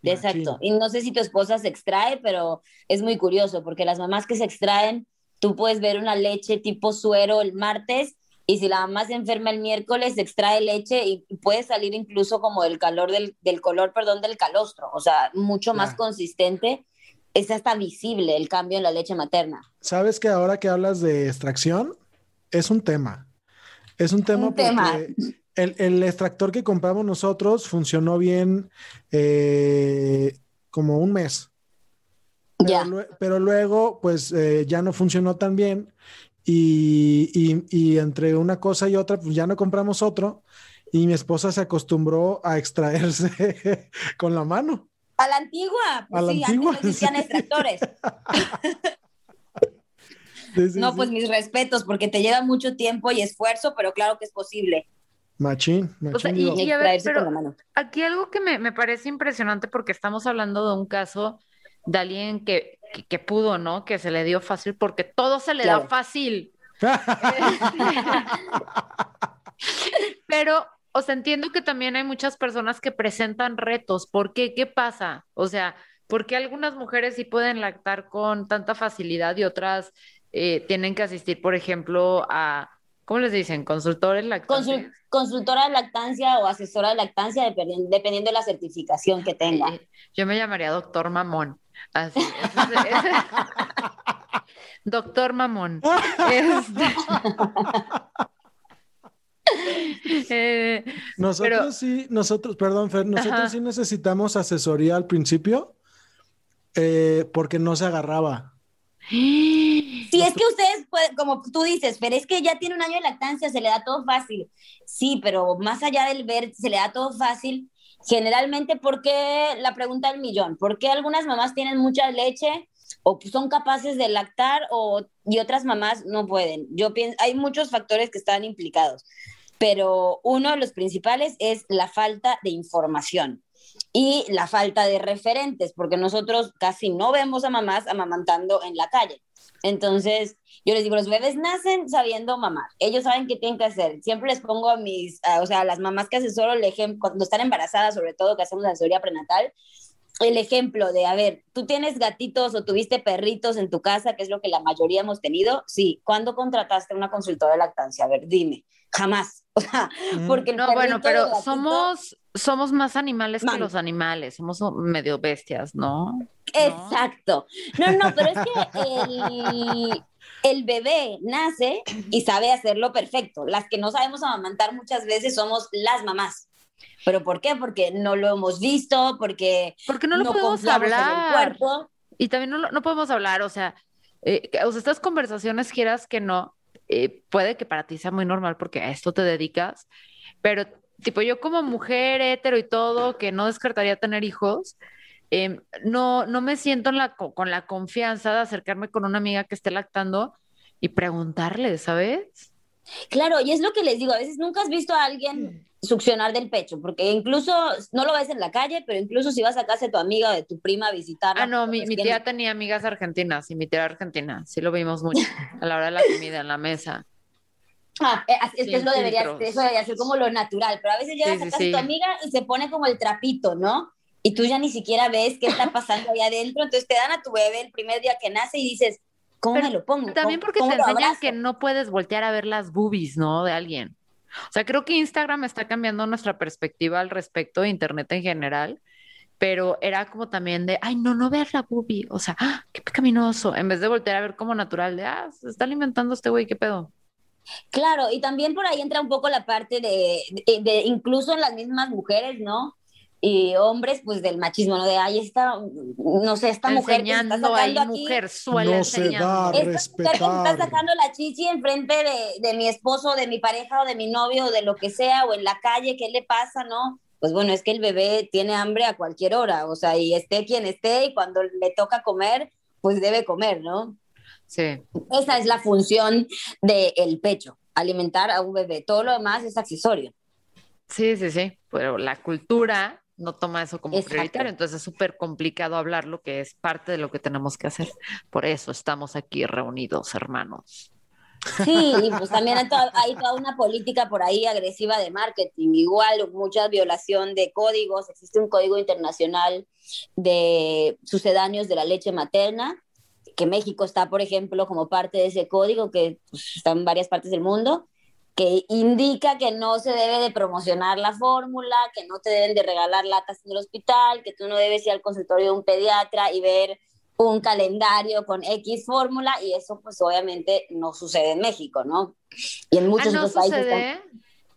Exacto. 0.03 0.57
Y 0.61 0.71
no 0.71 0.89
sé 0.89 1.01
si 1.01 1.11
tu 1.11 1.19
esposa 1.19 1.57
se 1.57 1.67
extrae, 1.67 2.17
pero 2.17 2.61
es 2.87 3.01
muy 3.01 3.17
curioso 3.17 3.63
porque 3.63 3.85
las 3.85 3.99
mamás 3.99 4.25
que 4.27 4.35
se 4.35 4.43
extraen, 4.43 5.07
tú 5.39 5.55
puedes 5.55 5.79
ver 5.79 5.97
una 5.97 6.15
leche 6.15 6.57
tipo 6.57 6.91
suero 6.91 7.41
el 7.41 7.53
martes 7.53 8.15
y 8.47 8.57
si 8.57 8.67
la 8.67 8.81
mamá 8.81 9.05
se 9.05 9.13
enferma 9.13 9.51
el 9.51 9.59
miércoles, 9.59 10.15
se 10.15 10.21
extrae 10.21 10.59
leche 10.59 11.05
y 11.05 11.25
puede 11.37 11.63
salir 11.63 11.93
incluso 11.93 12.41
como 12.41 12.63
del 12.63 12.79
calor 12.79 13.11
del, 13.11 13.37
del 13.41 13.61
color, 13.61 13.93
perdón, 13.93 14.21
del 14.21 14.37
calostro. 14.37 14.89
O 14.91 14.99
sea, 14.99 15.31
mucho 15.33 15.73
más 15.73 15.95
consistente. 15.95 16.85
Es 17.33 17.49
hasta 17.49 17.75
visible 17.75 18.35
el 18.35 18.49
cambio 18.49 18.77
en 18.77 18.83
la 18.83 18.91
leche 18.91 19.15
materna. 19.15 19.61
Sabes 19.79 20.19
que 20.19 20.27
ahora 20.27 20.59
que 20.59 20.67
hablas 20.67 20.99
de 20.99 21.27
extracción, 21.27 21.95
es 22.49 22.69
un 22.69 22.81
tema. 22.81 23.27
Es 23.97 24.11
un 24.11 24.23
tema 24.23 24.47
Un 24.47 24.55
tema. 24.55 24.99
El, 25.55 25.75
el 25.77 26.03
extractor 26.03 26.51
que 26.51 26.63
compramos 26.63 27.05
nosotros 27.05 27.67
funcionó 27.67 28.17
bien 28.17 28.69
eh, 29.11 30.37
como 30.69 30.99
un 30.99 31.13
mes. 31.13 31.49
Pero, 32.57 33.07
pero 33.19 33.39
luego, 33.39 33.99
pues 34.01 34.31
eh, 34.31 34.65
ya 34.67 34.83
no 34.83 34.93
funcionó 34.93 35.35
tan 35.35 35.55
bien 35.55 35.91
y, 36.45 37.31
y, 37.33 37.65
y 37.69 37.97
entre 37.97 38.35
una 38.35 38.59
cosa 38.59 38.87
y 38.87 38.95
otra, 38.95 39.19
pues 39.19 39.33
ya 39.33 39.47
no 39.47 39.55
compramos 39.55 40.03
otro 40.03 40.43
y 40.91 41.07
mi 41.07 41.13
esposa 41.13 41.51
se 41.51 41.61
acostumbró 41.61 42.39
a 42.43 42.57
extraerse 42.57 43.89
con 44.17 44.35
la 44.35 44.43
mano. 44.43 44.89
A 45.17 45.27
la 45.27 45.37
antigua. 45.37 46.07
Pues 46.09 46.23
A 46.23 46.25
la 46.25 46.33
sí, 46.33 46.43
antigua, 46.43 46.71
antes 46.71 46.83
no 46.83 46.89
existían 46.89 47.15
sí. 47.15 47.21
extractores. 47.21 47.81
Sí, 50.53 50.63
No, 50.81 50.93
pues 50.97 51.09
mis 51.09 51.29
respetos, 51.29 51.85
porque 51.85 52.09
te 52.09 52.21
lleva 52.21 52.41
mucho 52.41 52.75
tiempo 52.75 53.09
y 53.11 53.21
esfuerzo, 53.21 53.73
pero 53.73 53.93
claro 53.93 54.17
que 54.19 54.25
es 54.25 54.31
posible 54.31 54.85
Machín, 55.41 55.95
machín. 55.99 56.15
O 56.15 56.19
sea, 56.19 56.31
y- 56.31 56.61
y 56.67 56.71
a 56.71 56.77
ver, 56.77 57.01
pero- 57.03 57.23
con 57.23 57.25
la 57.25 57.31
mano. 57.41 57.55
Aquí 57.73 58.03
algo 58.03 58.29
que 58.29 58.39
me, 58.39 58.59
me 58.59 58.71
parece 58.71 59.09
impresionante 59.09 59.67
porque 59.67 59.91
estamos 59.91 60.27
hablando 60.27 60.67
de 60.67 60.75
un 60.79 60.85
caso 60.85 61.39
de 61.85 61.97
alguien 61.97 62.45
que, 62.45 62.77
que, 62.93 63.05
que 63.07 63.17
pudo, 63.19 63.57
¿no? 63.57 63.83
Que 63.83 63.97
se 63.97 64.11
le 64.11 64.23
dio 64.23 64.39
fácil 64.39 64.75
porque 64.75 65.03
todo 65.03 65.39
se 65.39 65.55
le 65.55 65.65
da 65.65 65.81
fácil. 65.87 66.51
Pero, 70.27 70.65
o 70.91 71.01
sea, 71.01 71.13
entiendo 71.13 71.51
que 71.51 71.61
también 71.61 71.95
hay 71.95 72.03
muchas 72.03 72.37
personas 72.37 72.81
que 72.81 72.91
presentan 72.91 73.57
retos. 73.57 74.07
¿Por 74.07 74.33
qué? 74.33 74.53
¿Qué 74.53 74.65
pasa? 74.65 75.25
O 75.33 75.47
sea, 75.47 75.75
¿por 76.07 76.25
qué 76.25 76.35
algunas 76.35 76.75
mujeres 76.75 77.15
sí 77.15 77.25
pueden 77.25 77.61
lactar 77.61 78.09
con 78.09 78.47
tanta 78.47 78.75
facilidad 78.75 79.35
y 79.37 79.43
otras 79.43 79.91
eh, 80.31 80.63
tienen 80.67 80.95
que 80.95 81.03
asistir, 81.03 81.41
por 81.41 81.55
ejemplo, 81.55 82.25
a, 82.29 82.69
¿cómo 83.11 83.19
les 83.19 83.33
dicen? 83.33 83.65
Consultores 83.65 84.23
lactantes. 84.23 84.67
Consul- 84.67 84.89
consultora 85.09 85.65
de 85.65 85.71
lactancia 85.71 86.39
o 86.39 86.47
asesora 86.47 86.91
de 86.91 86.95
lactancia, 86.95 87.43
dependiendo, 87.43 87.89
dependiendo 87.89 88.29
de 88.29 88.33
la 88.35 88.41
certificación 88.41 89.21
que 89.21 89.33
tenga. 89.35 89.67
Yo 90.15 90.25
me 90.25 90.37
llamaría 90.37 90.71
doctor 90.71 91.09
mamón. 91.09 91.59
Así. 91.93 92.19
ese 92.21 92.73
es- 92.73 92.85
ese- 92.85 93.11
Doctor 94.85 95.33
mamón. 95.33 95.81
Este- 96.31 96.85
Eh, 100.29 100.85
Nosotros 101.17 101.49
Pero- 101.59 101.71
sí, 101.73 102.07
nosotros, 102.09 102.55
perdón, 102.55 102.89
Fer, 102.89 103.05
nosotros 103.05 103.39
Ajá. 103.41 103.49
sí 103.49 103.59
necesitamos 103.59 104.37
asesoría 104.37 104.95
al 104.95 105.07
principio 105.07 105.75
eh, 106.75 107.29
porque 107.33 107.59
no 107.59 107.75
se 107.75 107.85
agarraba. 107.85 108.53
Sí, 110.11 110.21
es 110.21 110.33
que 110.33 110.43
ustedes, 110.49 110.87
pueden- 110.89 111.15
como 111.15 111.41
tú 111.41 111.63
dices, 111.63 111.97
pero 111.99 112.15
es 112.15 112.27
que 112.27 112.41
ya 112.41 112.59
tiene 112.59 112.75
un 112.75 112.81
año 112.81 112.95
de 112.95 113.01
lactancia, 113.01 113.49
se 113.49 113.61
le 113.61 113.69
da 113.69 113.83
todo 113.83 114.03
fácil. 114.03 114.49
Sí, 114.85 115.19
pero 115.23 115.55
más 115.57 115.83
allá 115.83 116.05
del 116.05 116.23
ver, 116.25 116.53
se 116.53 116.69
le 116.69 116.77
da 116.77 116.91
todo 116.91 117.13
fácil. 117.17 117.69
Generalmente, 118.07 118.75
¿por 118.77 119.01
qué 119.01 119.55
la 119.59 119.73
pregunta 119.73 120.11
del 120.11 120.19
millón? 120.21 120.57
¿Por 120.57 120.79
qué 120.79 120.89
algunas 120.89 121.25
mamás 121.25 121.53
tienen 121.53 121.77
mucha 121.77 122.09
leche 122.11 122.69
o 123.03 123.19
son 123.31 123.47
capaces 123.47 123.97
de 123.97 124.09
lactar 124.09 124.63
o, 124.71 125.01
y 125.25 125.39
otras 125.39 125.63
mamás 125.65 126.03
no 126.05 126.27
pueden? 126.27 126.67
Yo 126.71 126.93
pienso, 126.93 127.15
hay 127.19 127.35
muchos 127.35 127.69
factores 127.69 128.09
que 128.09 128.17
están 128.17 128.43
implicados, 128.43 129.05
pero 129.59 130.19
uno 130.23 130.49
de 130.51 130.57
los 130.57 130.73
principales 130.73 131.35
es 131.39 131.65
la 131.69 131.87
falta 131.87 132.39
de 132.43 132.49
información 132.49 133.43
y 133.93 134.25
la 134.29 134.47
falta 134.47 134.85
de 134.85 134.99
referentes, 134.99 135.73
porque 135.73 135.97
nosotros 135.97 136.53
casi 136.59 136.89
no 136.89 137.11
vemos 137.11 137.43
a 137.43 137.49
mamás 137.49 137.87
amamantando 137.87 138.63
en 138.63 138.75
la 138.75 138.89
calle. 138.89 139.21
Entonces, 139.63 140.37
yo 140.65 140.73
les 140.73 140.83
digo, 140.83 140.95
los 140.95 141.09
bebés 141.09 141.35
nacen 141.35 141.89
sabiendo 141.89 142.37
mamar. 142.37 142.65
Ellos 142.79 143.03
saben 143.03 143.27
qué 143.27 143.35
tienen 143.35 143.57
que 143.57 143.65
hacer. 143.65 144.01
Siempre 144.01 144.29
les 144.29 144.39
pongo 144.41 144.69
a 144.69 144.77
mis, 144.77 145.19
a- 145.23 145.41
o 145.41 145.45
sea, 145.45 145.61
a 145.61 145.65
las 145.65 145.79
mamás 145.79 146.09
que 146.09 146.17
asesoro 146.17 146.53
el 146.53 146.63
ejemplo, 146.63 146.99
cuando 147.01 147.23
están 147.23 147.41
embarazadas, 147.41 147.95
sobre 147.95 148.13
todo 148.13 148.35
que 148.35 148.43
hacemos 148.43 148.65
asesoría 148.65 149.01
prenatal, 149.01 149.53
el 150.19 150.37
ejemplo 150.37 150.93
de, 150.93 151.05
a 151.05 151.15
ver, 151.15 151.43
tú 151.53 151.65
tienes 151.65 151.97
gatitos 151.97 152.53
o 152.55 152.63
tuviste 152.63 152.99
perritos 152.99 153.57
en 153.57 153.69
tu 153.69 153.81
casa, 153.81 154.15
que 154.15 154.23
es 154.23 154.29
lo 154.29 154.39
que 154.39 154.49
la 154.49 154.59
mayoría 154.59 155.01
hemos 155.01 155.19
tenido. 155.21 155.63
Sí, 155.67 156.01
¿cuándo 156.03 156.35
contrataste 156.35 156.95
una 156.95 157.09
consultora 157.09 157.53
de 157.53 157.57
lactancia? 157.59 158.05
A 158.05 158.07
ver, 158.07 158.27
dime. 158.27 158.63
Jamás. 158.91 159.37
O 159.53 159.59
sea, 159.59 159.89
porque 160.27 160.53
no, 160.53 160.71
bueno, 160.71 161.01
pero 161.01 161.25
gatito- 161.27 161.41
somos, 161.43 162.17
somos 162.33 162.71
más 162.71 162.95
animales 162.95 163.43
que 163.43 163.57
los 163.59 163.75
animales, 163.75 164.35
somos 164.37 164.61
medio 164.77 165.19
bestias, 165.19 165.75
¿no? 165.75 166.17
Exacto. 166.53 167.47
No, 167.77 167.91
no, 167.91 168.15
pero 168.15 168.29
es 168.29 168.37
que 168.37 168.79
el, 168.79 170.03
el 170.43 170.63
bebé 170.63 171.17
nace 171.21 171.83
y 172.09 172.21
sabe 172.21 172.53
hacerlo 172.53 172.93
perfecto. 172.93 173.45
Las 173.45 173.65
que 173.69 173.77
no 173.77 173.91
sabemos 173.91 174.23
amamantar 174.23 174.73
muchas 174.73 175.05
veces 175.05 175.35
somos 175.35 175.67
las 175.73 176.05
mamás. 176.05 176.47
¿Pero 177.03 177.21
por 177.21 177.41
qué? 177.41 177.57
Porque 177.57 177.91
no 177.91 178.15
lo 178.15 178.29
hemos 178.29 178.61
visto, 178.61 179.17
porque 179.19 179.75
Porque 179.85 180.07
no 180.07 180.15
lo 180.15 180.25
podemos 180.31 180.51
confiamos 180.61 180.83
en 180.83 180.87
el 180.87 180.93
hablar. 180.93 181.33
cuerpo. 181.57 181.91
Y 182.17 182.29
también 182.29 182.51
no, 182.51 182.57
lo- 182.57 182.71
no 182.71 182.81
podemos 182.81 183.09
hablar, 183.09 183.41
o 183.41 183.49
sea, 183.49 183.75
eh, 184.21 184.49
o 184.65 184.71
sea, 184.71 184.79
estas 184.79 185.01
conversaciones 185.01 185.73
quieras 185.73 186.07
que 186.07 186.21
no, 186.21 186.55
eh, 186.91 187.23
puede 187.29 187.57
que 187.57 187.65
para 187.65 187.87
ti 187.87 187.97
sea 187.97 188.11
muy 188.11 188.25
normal 188.25 188.57
porque 188.57 188.81
a 188.81 188.91
esto 188.91 189.13
te 189.13 189.23
dedicas, 189.23 189.87
pero 190.41 190.65
tipo 191.03 191.21
yo 191.21 191.39
como 191.39 191.63
mujer 191.63 192.21
hetero 192.21 192.57
y 192.57 192.63
todo, 192.67 193.17
que 193.17 193.31
no 193.31 193.47
descartaría 193.47 193.95
tener 193.97 194.23
hijos, 194.23 194.77
em, 195.31 195.61
no, 195.85 196.25
no 196.27 196.41
me 196.41 196.57
siento 196.57 196.89
en 196.91 196.97
la, 196.97 197.15
co- 197.15 197.33
con 197.33 197.49
la 197.51 197.65
confianza 197.67 198.33
de 198.33 198.39
acercarme 198.39 198.89
con 198.89 199.05
una 199.05 199.17
amiga 199.19 199.43
que 199.45 199.55
esté 199.55 199.71
lactando 199.71 200.35
y 200.79 200.89
preguntarle, 200.89 201.77
¿sabes? 201.77 202.53
Claro, 203.09 203.41
y 203.41 203.51
es 203.51 203.61
lo 203.61 203.71
que 203.73 203.83
les 203.83 203.99
digo, 203.99 204.13
a 204.13 204.17
veces 204.17 204.37
nunca 204.37 204.61
has 204.61 204.69
visto 204.69 204.93
a 204.93 205.05
alguien 205.05 205.67
succionar 205.81 206.31
del 206.33 206.49
pecho, 206.49 206.79
porque 206.79 207.11
incluso 207.11 207.51
no 207.91 208.05
lo 208.05 208.13
ves 208.13 208.29
en 208.29 208.39
la 208.39 208.51
calle, 208.51 208.83
pero 208.85 208.99
incluso 208.99 209.31
si 209.31 209.41
vas 209.41 209.57
a 209.57 209.65
casa 209.65 209.85
de 209.85 209.91
tu 209.91 209.97
amiga 209.97 210.29
o 210.29 210.33
de 210.33 210.43
tu 210.43 210.59
prima 210.59 210.87
a 210.87 210.91
visitarla. 210.91 211.43
Ah, 211.43 211.47
no, 211.47 211.65
mi, 211.67 211.79
pues, 211.79 211.89
mi 211.89 211.95
que- 211.95 212.03
tía 212.03 212.23
tenía 212.23 212.51
amigas 212.51 212.85
argentinas 212.85 213.49
y 213.49 213.55
mi 213.55 213.65
tía 213.67 213.79
era 213.85 213.93
argentina, 213.93 214.43
sí 214.45 214.61
lo 214.61 214.71
vimos 214.71 215.01
mucho 215.03 215.21
a 215.59 215.65
la 215.65 215.75
hora 215.77 215.85
de 215.85 215.91
la 215.91 216.03
comida 216.03 216.41
en 216.41 216.47
la 216.47 216.57
mesa. 216.57 217.05
Ah, 217.99 218.23
eh, 218.27 218.33
es 218.43 218.51
que 218.51 218.63
Sin 218.65 218.75
eso 218.75 218.91
debería, 218.91 219.21
eso 219.39 219.59
debería 219.61 219.85
ser 219.85 219.95
como 219.97 220.15
lo 220.15 220.29
natural, 220.31 220.79
pero 220.81 220.93
a 220.93 220.97
veces 220.97 221.15
llegas 221.15 221.37
Sí, 221.37 221.41
a 221.41 221.45
sí, 221.45 221.51
casa 221.51 221.63
de 221.63 221.71
tu 221.71 221.77
amiga 221.77 222.07
y 222.25 222.31
se 222.31 222.41
pone 222.43 222.69
como 222.69 222.85
el 222.85 222.97
trapito, 222.97 223.55
¿no? 223.55 223.91
Y 224.23 224.33
tú 224.35 224.43
ya 224.45 224.59
ni 224.59 224.69
siquiera 224.69 225.09
ves 225.09 225.37
qué 225.39 225.47
está 225.47 225.71
pasando 225.71 226.11
ahí 226.11 226.21
adentro, 226.21 226.63
entonces 226.63 226.87
te 226.87 226.95
dan 226.95 227.11
a 227.11 227.21
tu 227.23 227.31
bebé 227.31 227.61
el 227.61 227.71
primer 227.71 228.01
día 228.01 228.17
que 228.21 228.29
nace 228.29 228.59
y 228.59 228.69
dices, 228.69 228.99
¿cómo 229.39 229.55
Pero 229.55 229.67
me 229.67 229.73
lo 229.73 229.83
pongo? 229.85 230.13
También 230.13 230.39
¿Cómo- 230.39 230.47
porque 230.53 230.59
te 230.59 230.65
enseñan 230.65 231.15
que 231.19 231.31
no 231.31 231.59
puedes 231.59 231.89
voltear 231.89 232.23
a 232.23 232.31
ver 232.31 232.45
las 232.45 232.71
boobies, 232.71 233.17
¿no? 233.17 233.43
De 233.43 233.51
alguien. 233.51 233.95
O 234.49 234.51
sea, 234.51 234.65
creo 234.65 234.85
que 234.85 234.93
Instagram 234.97 235.43
está 235.43 235.67
cambiando 235.67 236.05
nuestra 236.07 236.37
perspectiva 236.37 236.99
al 236.99 237.09
respecto, 237.09 237.65
Internet 237.65 238.11
en 238.11 238.21
general, 238.23 238.81
pero 239.37 239.77
era 239.81 240.09
como 240.09 240.29
también 240.29 240.65
de, 240.65 240.77
ay, 240.81 240.95
no, 240.95 241.15
no 241.15 241.29
veas 241.29 241.53
la 241.53 241.63
boobie, 241.63 242.05
o 242.09 242.19
sea, 242.19 242.35
¡ah! 242.39 242.65
qué 242.71 242.81
pecaminoso, 242.81 243.55
en 243.55 243.67
vez 243.69 243.79
de 243.81 243.87
voltear 243.87 244.17
a 244.17 244.21
ver 244.21 244.35
como 244.35 244.55
natural 244.55 244.95
de, 244.97 245.05
ah, 245.05 245.29
se 245.31 245.49
está 245.49 245.65
alimentando 245.65 246.13
este 246.13 246.29
güey, 246.29 246.45
qué 246.47 246.55
pedo. 246.55 246.93
Claro, 247.71 248.11
y 248.11 248.21
también 248.21 248.53
por 248.53 248.65
ahí 248.65 248.81
entra 248.81 249.01
un 249.01 249.09
poco 249.09 249.29
la 249.29 249.45
parte 249.45 249.81
de, 249.81 250.21
de- 250.45 250.61
de 250.61 250.81
incluso 250.81 251.33
en 251.33 251.41
las 251.41 251.53
mismas 251.53 251.89
mujeres, 251.89 252.39
¿no? 252.39 252.77
Y 253.23 253.55
hombres, 253.55 254.01
pues 254.03 254.23
del 254.23 254.39
machismo, 254.39 254.77
¿no? 254.77 254.85
De, 254.85 254.97
ay, 254.97 255.19
esta, 255.19 255.53
no 255.97 256.35
sé, 256.37 256.49
esta 256.49 256.69
mujer 256.69 257.03
que 257.03 257.11
está 257.11 257.21
enseñando 257.21 257.55
ahí, 257.55 257.75
sacando 257.75 257.93
aquí, 257.93 258.01
mujer 258.01 258.29
suela 258.29 258.77
No 258.77 258.83
se 258.83 259.09
da. 259.11 259.51
Esta 259.53 259.91
mujer 259.91 259.91
que 259.95 260.13
está 260.13 260.57
sacando 260.57 260.91
la 260.95 261.11
chichi 261.11 261.47
enfrente 261.47 261.93
de, 261.93 262.39
de 262.49 262.57
mi 262.57 262.67
esposo, 262.67 263.13
de 263.13 263.27
mi 263.27 263.37
pareja 263.37 263.83
o 263.83 263.85
de 263.85 263.93
mi 263.95 264.07
novio 264.09 264.45
o 264.45 264.51
de 264.51 264.63
lo 264.63 264.75
que 264.75 264.89
sea, 264.89 265.25
o 265.25 265.35
en 265.35 265.43
la 265.43 265.59
calle, 265.61 265.95
¿qué 265.97 266.09
le 266.09 266.23
pasa, 266.23 266.63
no? 266.63 266.99
Pues 267.19 267.33
bueno, 267.33 267.53
es 267.53 267.61
que 267.61 267.69
el 267.69 267.79
bebé 267.79 268.27
tiene 268.31 268.55
hambre 268.55 268.85
a 268.85 268.97
cualquier 268.97 269.35
hora, 269.35 269.67
o 269.67 269.75
sea, 269.75 269.95
y 269.95 270.15
esté 270.15 270.43
quien 270.43 270.65
esté, 270.65 271.05
y 271.05 271.13
cuando 271.13 271.43
le 271.43 271.71
toca 271.77 272.01
comer, 272.01 272.49
pues 272.81 272.99
debe 272.99 273.23
comer, 273.23 273.61
¿no? 273.61 273.95
Sí, 274.47 274.81
Esa 275.11 275.37
es 275.37 275.45
la 275.45 275.59
función 275.59 276.27
del 276.61 277.19
pecho, 277.21 277.59
alimentar 277.75 278.31
a 278.31 278.41
un 278.41 278.53
bebé. 278.53 278.81
Todo 278.81 279.03
lo 279.03 279.13
demás 279.13 279.43
es 279.43 279.55
accesorio. 279.55 280.11
sí, 280.89 281.15
sí, 281.15 281.29
sí, 281.29 281.57
pero 281.69 281.99
la 281.99 282.15
cultura 282.15 283.00
no 283.21 283.35
toma 283.35 283.63
eso 283.63 283.79
como 283.79 283.95
Exacto. 283.95 284.13
prioritario, 284.13 284.49
entonces 284.49 284.77
es 284.77 284.83
súper 284.83 285.17
complicado 285.17 285.75
hablarlo, 285.75 286.21
que 286.21 286.41
es 286.41 286.55
parte 286.55 286.91
de 286.91 286.97
lo 286.97 287.11
que 287.11 287.19
tenemos 287.19 287.57
que 287.57 287.67
hacer. 287.67 287.89
Por 288.29 288.45
eso 288.45 288.71
estamos 288.71 289.15
aquí 289.15 289.45
reunidos, 289.45 290.13
hermanos. 290.15 290.91
Sí, 291.63 291.93
y 292.03 292.11
pues 292.11 292.29
también 292.29 292.57
hay 292.57 292.69
toda, 292.69 292.91
hay 292.93 293.15
toda 293.15 293.33
una 293.33 293.57
política 293.57 294.09
por 294.09 294.21
ahí 294.21 294.45
agresiva 294.45 294.99
de 294.99 295.09
marketing, 295.09 295.73
igual 295.73 296.31
mucha 296.31 296.67
violación 296.67 297.33
de 297.33 297.51
códigos, 297.51 298.09
existe 298.09 298.39
un 298.39 298.47
código 298.47 298.77
internacional 298.77 299.65
de 300.15 300.99
sucedáneos 301.03 301.67
de 301.67 301.75
la 301.75 301.85
leche 301.85 302.11
materna, 302.11 302.83
que 303.35 303.47
México 303.47 303.85
está, 303.85 304.09
por 304.09 304.21
ejemplo, 304.21 304.67
como 304.67 304.87
parte 304.87 305.17
de 305.17 305.27
ese 305.27 305.47
código, 305.47 305.89
que 305.89 306.19
pues, 306.29 306.57
está 306.57 306.71
en 306.71 306.85
varias 306.85 307.07
partes 307.07 307.31
del 307.31 307.41
mundo, 307.41 307.87
que 308.35 308.63
indica 308.69 309.37
que 309.37 309.51
no 309.51 309.79
se 309.79 309.91
debe 309.91 310.19
de 310.19 310.31
promocionar 310.31 310.97
la 310.97 311.13
fórmula, 311.13 311.75
que 311.93 312.05
no 312.07 312.19
te 312.19 312.29
deben 312.29 312.55
de 312.55 312.63
regalar 312.63 313.05
latas 313.05 313.41
en 313.45 313.51
el 313.51 313.57
hospital, 313.57 314.23
que 314.23 314.33
tú 314.33 314.47
no 314.47 314.55
debes 314.55 314.85
ir 314.85 314.91
al 314.93 315.01
consultorio 315.01 315.45
de 315.47 315.51
un 315.51 315.63
pediatra 315.63 316.31
y 316.31 316.41
ver 316.41 316.79
un 317.17 317.39
calendario 317.41 318.25
con 318.25 318.43
X 318.43 318.85
fórmula 318.85 319.35
y 319.43 319.53
eso 319.53 319.79
pues 319.83 320.01
obviamente 320.01 320.65
no 320.71 320.93
sucede 320.93 321.31
en 321.33 321.39
México, 321.39 321.83
¿no? 321.83 322.15
Y 322.71 322.77
en 322.77 322.85
Ah, 322.85 322.89
muchos 322.89 323.13
no 323.13 323.19
otros 323.19 323.33
países. 323.33 323.63
sucede. 323.63 324.01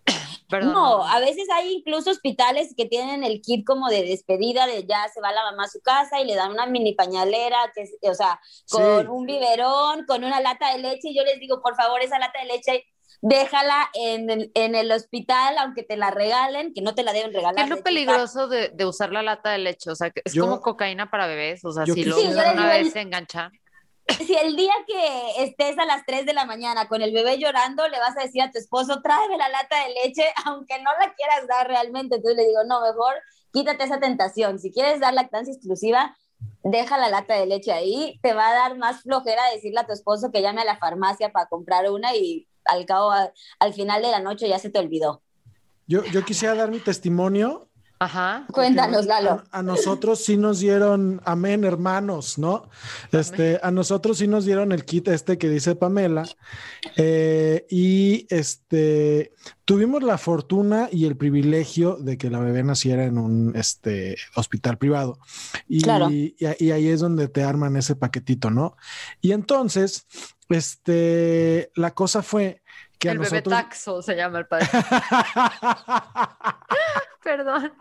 Perdón. 0.48 0.72
No, 0.72 1.04
a 1.04 1.18
veces 1.20 1.48
hay 1.52 1.72
incluso 1.72 2.10
hospitales 2.10 2.74
que 2.76 2.84
tienen 2.86 3.24
el 3.24 3.40
kit 3.42 3.66
como 3.66 3.88
de 3.88 4.02
despedida, 4.04 4.66
de 4.66 4.84
ya 4.86 5.08
se 5.12 5.20
va 5.20 5.32
la 5.32 5.42
mamá 5.42 5.64
a 5.64 5.68
su 5.68 5.80
casa 5.80 6.20
y 6.20 6.26
le 6.26 6.34
dan 6.36 6.52
una 6.52 6.66
mini 6.66 6.92
pañalera, 6.94 7.58
que 7.74 7.82
es- 7.82 7.96
o 8.02 8.14
sea, 8.14 8.40
con 8.70 9.02
Sí. 9.02 9.06
un 9.10 9.26
biberón, 9.26 10.04
con 10.06 10.22
una 10.24 10.40
lata 10.40 10.72
de 10.72 10.78
leche, 10.80 11.08
y 11.08 11.16
yo 11.16 11.24
les 11.24 11.40
digo, 11.40 11.60
por 11.60 11.74
favor, 11.74 12.00
esa 12.02 12.18
lata 12.18 12.38
de 12.40 12.46
leche, 12.46 12.84
déjala 13.22 13.88
en 13.94 14.30
el, 14.30 14.50
en 14.54 14.74
el 14.74 14.90
hospital, 14.92 15.56
aunque 15.58 15.82
te 15.82 15.96
la 15.96 16.10
regalen, 16.10 16.72
que 16.74 16.82
no 16.82 16.94
te 16.94 17.02
la 17.02 17.12
deben 17.12 17.32
regalar. 17.32 17.54
¿Qué 17.56 17.62
es 17.62 17.68
lo 17.78 17.82
peligroso 17.82 18.48
de, 18.48 18.68
de 18.68 18.86
usar 18.86 19.12
la 19.12 19.22
lata 19.22 19.50
de 19.50 19.58
leche? 19.58 19.90
O 19.90 19.94
sea, 19.96 20.10
que 20.10 20.22
es 20.24 20.32
Yo- 20.32 20.44
como 20.44 20.60
cocaína 20.60 21.10
para 21.10 21.26
bebés. 21.26 21.64
O 21.64 21.72
sea, 21.72 21.84
si 21.86 22.04
lo 22.04 22.18
una 22.20 22.66
vez 22.68 22.86
el- 22.86 22.92
se 22.92 23.00
engancha. 23.00 23.50
si 24.26 24.34
el 24.36 24.54
día 24.54 24.74
que 24.86 25.44
estés 25.44 25.78
a 25.78 25.86
las 25.86 26.04
3 26.04 26.26
de 26.26 26.34
la 26.34 26.44
mañana 26.44 26.88
con 26.88 27.00
el 27.00 27.12
bebé 27.14 27.38
llorando, 27.38 27.88
le 27.88 27.98
vas 27.98 28.14
a 28.18 28.22
decir 28.22 28.42
a 28.42 28.50
tu 28.50 28.58
esposo, 28.58 29.00
tráeme 29.00 29.38
la 29.38 29.48
lata 29.48 29.76
de 29.86 29.94
leche, 29.94 30.24
aunque 30.44 30.78
no 30.82 30.90
la 31.00 31.14
quieras 31.14 31.46
dar 31.48 31.66
realmente. 31.68 32.16
Entonces 32.16 32.36
le 32.36 32.46
digo, 32.48 32.64
no, 32.66 32.82
mejor 32.82 33.14
quítate 33.52 33.84
esa 33.84 34.00
tentación. 34.00 34.58
Si 34.58 34.70
quieres 34.70 35.00
dar 35.00 35.14
lactancia 35.14 35.54
exclusiva, 35.54 36.14
deja 36.62 36.98
la 36.98 37.08
lata 37.08 37.34
de 37.34 37.46
leche 37.46 37.72
ahí. 37.72 38.18
Te 38.22 38.34
va 38.34 38.48
a 38.48 38.54
dar 38.54 38.76
más 38.76 39.00
flojera 39.02 39.42
decirle 39.54 39.80
a 39.80 39.86
tu 39.86 39.92
esposo 39.94 40.30
que 40.30 40.42
llame 40.42 40.60
a 40.60 40.66
la 40.66 40.76
farmacia 40.76 41.32
para 41.32 41.46
comprar 41.46 41.90
una 41.90 42.14
y 42.14 42.46
al 42.66 42.86
cabo, 42.86 43.10
a- 43.12 43.32
al 43.60 43.72
final 43.74 44.02
de 44.02 44.10
la 44.10 44.20
noche 44.20 44.48
ya 44.48 44.58
se 44.58 44.70
te 44.70 44.78
olvidó. 44.78 45.22
Yo, 45.86 46.02
yo 46.04 46.24
quisiera 46.24 46.54
dar 46.54 46.70
mi 46.70 46.78
testimonio. 46.80 47.68
Ajá. 48.00 48.46
Cuéntanos, 48.52 49.06
Lalo. 49.06 49.44
A, 49.52 49.60
a 49.60 49.62
nosotros 49.62 50.18
sí 50.22 50.36
nos 50.36 50.58
dieron, 50.58 51.22
amén, 51.24 51.64
hermanos, 51.64 52.38
¿no? 52.38 52.68
Este, 53.12 53.60
a 53.62 53.70
nosotros 53.70 54.18
sí 54.18 54.26
nos 54.26 54.44
dieron 54.44 54.72
el 54.72 54.84
kit 54.84 55.08
este 55.08 55.38
que 55.38 55.48
dice 55.48 55.74
Pamela. 55.76 56.24
eh, 56.96 57.64
y 57.70 58.26
este, 58.30 59.32
tuvimos 59.64 60.02
la 60.02 60.18
fortuna 60.18 60.88
y 60.92 61.06
el 61.06 61.16
privilegio 61.16 61.96
de 61.96 62.18
que 62.18 62.30
la 62.30 62.40
bebé 62.40 62.62
naciera 62.62 63.04
en 63.04 63.16
un 63.16 63.52
este, 63.56 64.16
hospital 64.36 64.76
privado. 64.76 65.18
Y, 65.68 65.80
Claro. 65.82 66.10
y, 66.10 66.36
y 66.58 66.70
ahí 66.72 66.88
es 66.88 67.00
donde 67.00 67.28
te 67.28 67.42
arman 67.42 67.76
ese 67.76 67.96
paquetito, 67.96 68.50
¿no? 68.50 68.76
Y 69.22 69.32
entonces, 69.32 70.06
este, 70.48 71.70
la 71.74 71.92
cosa 71.92 72.22
fue 72.22 72.62
que 72.98 73.08
a 73.08 73.12
El 73.12 73.18
bebé 73.18 73.42
taxo 73.42 74.02
se 74.02 74.16
llama 74.16 74.40
el 74.40 74.46
padre. 74.46 74.66
Perdón. 77.22 77.72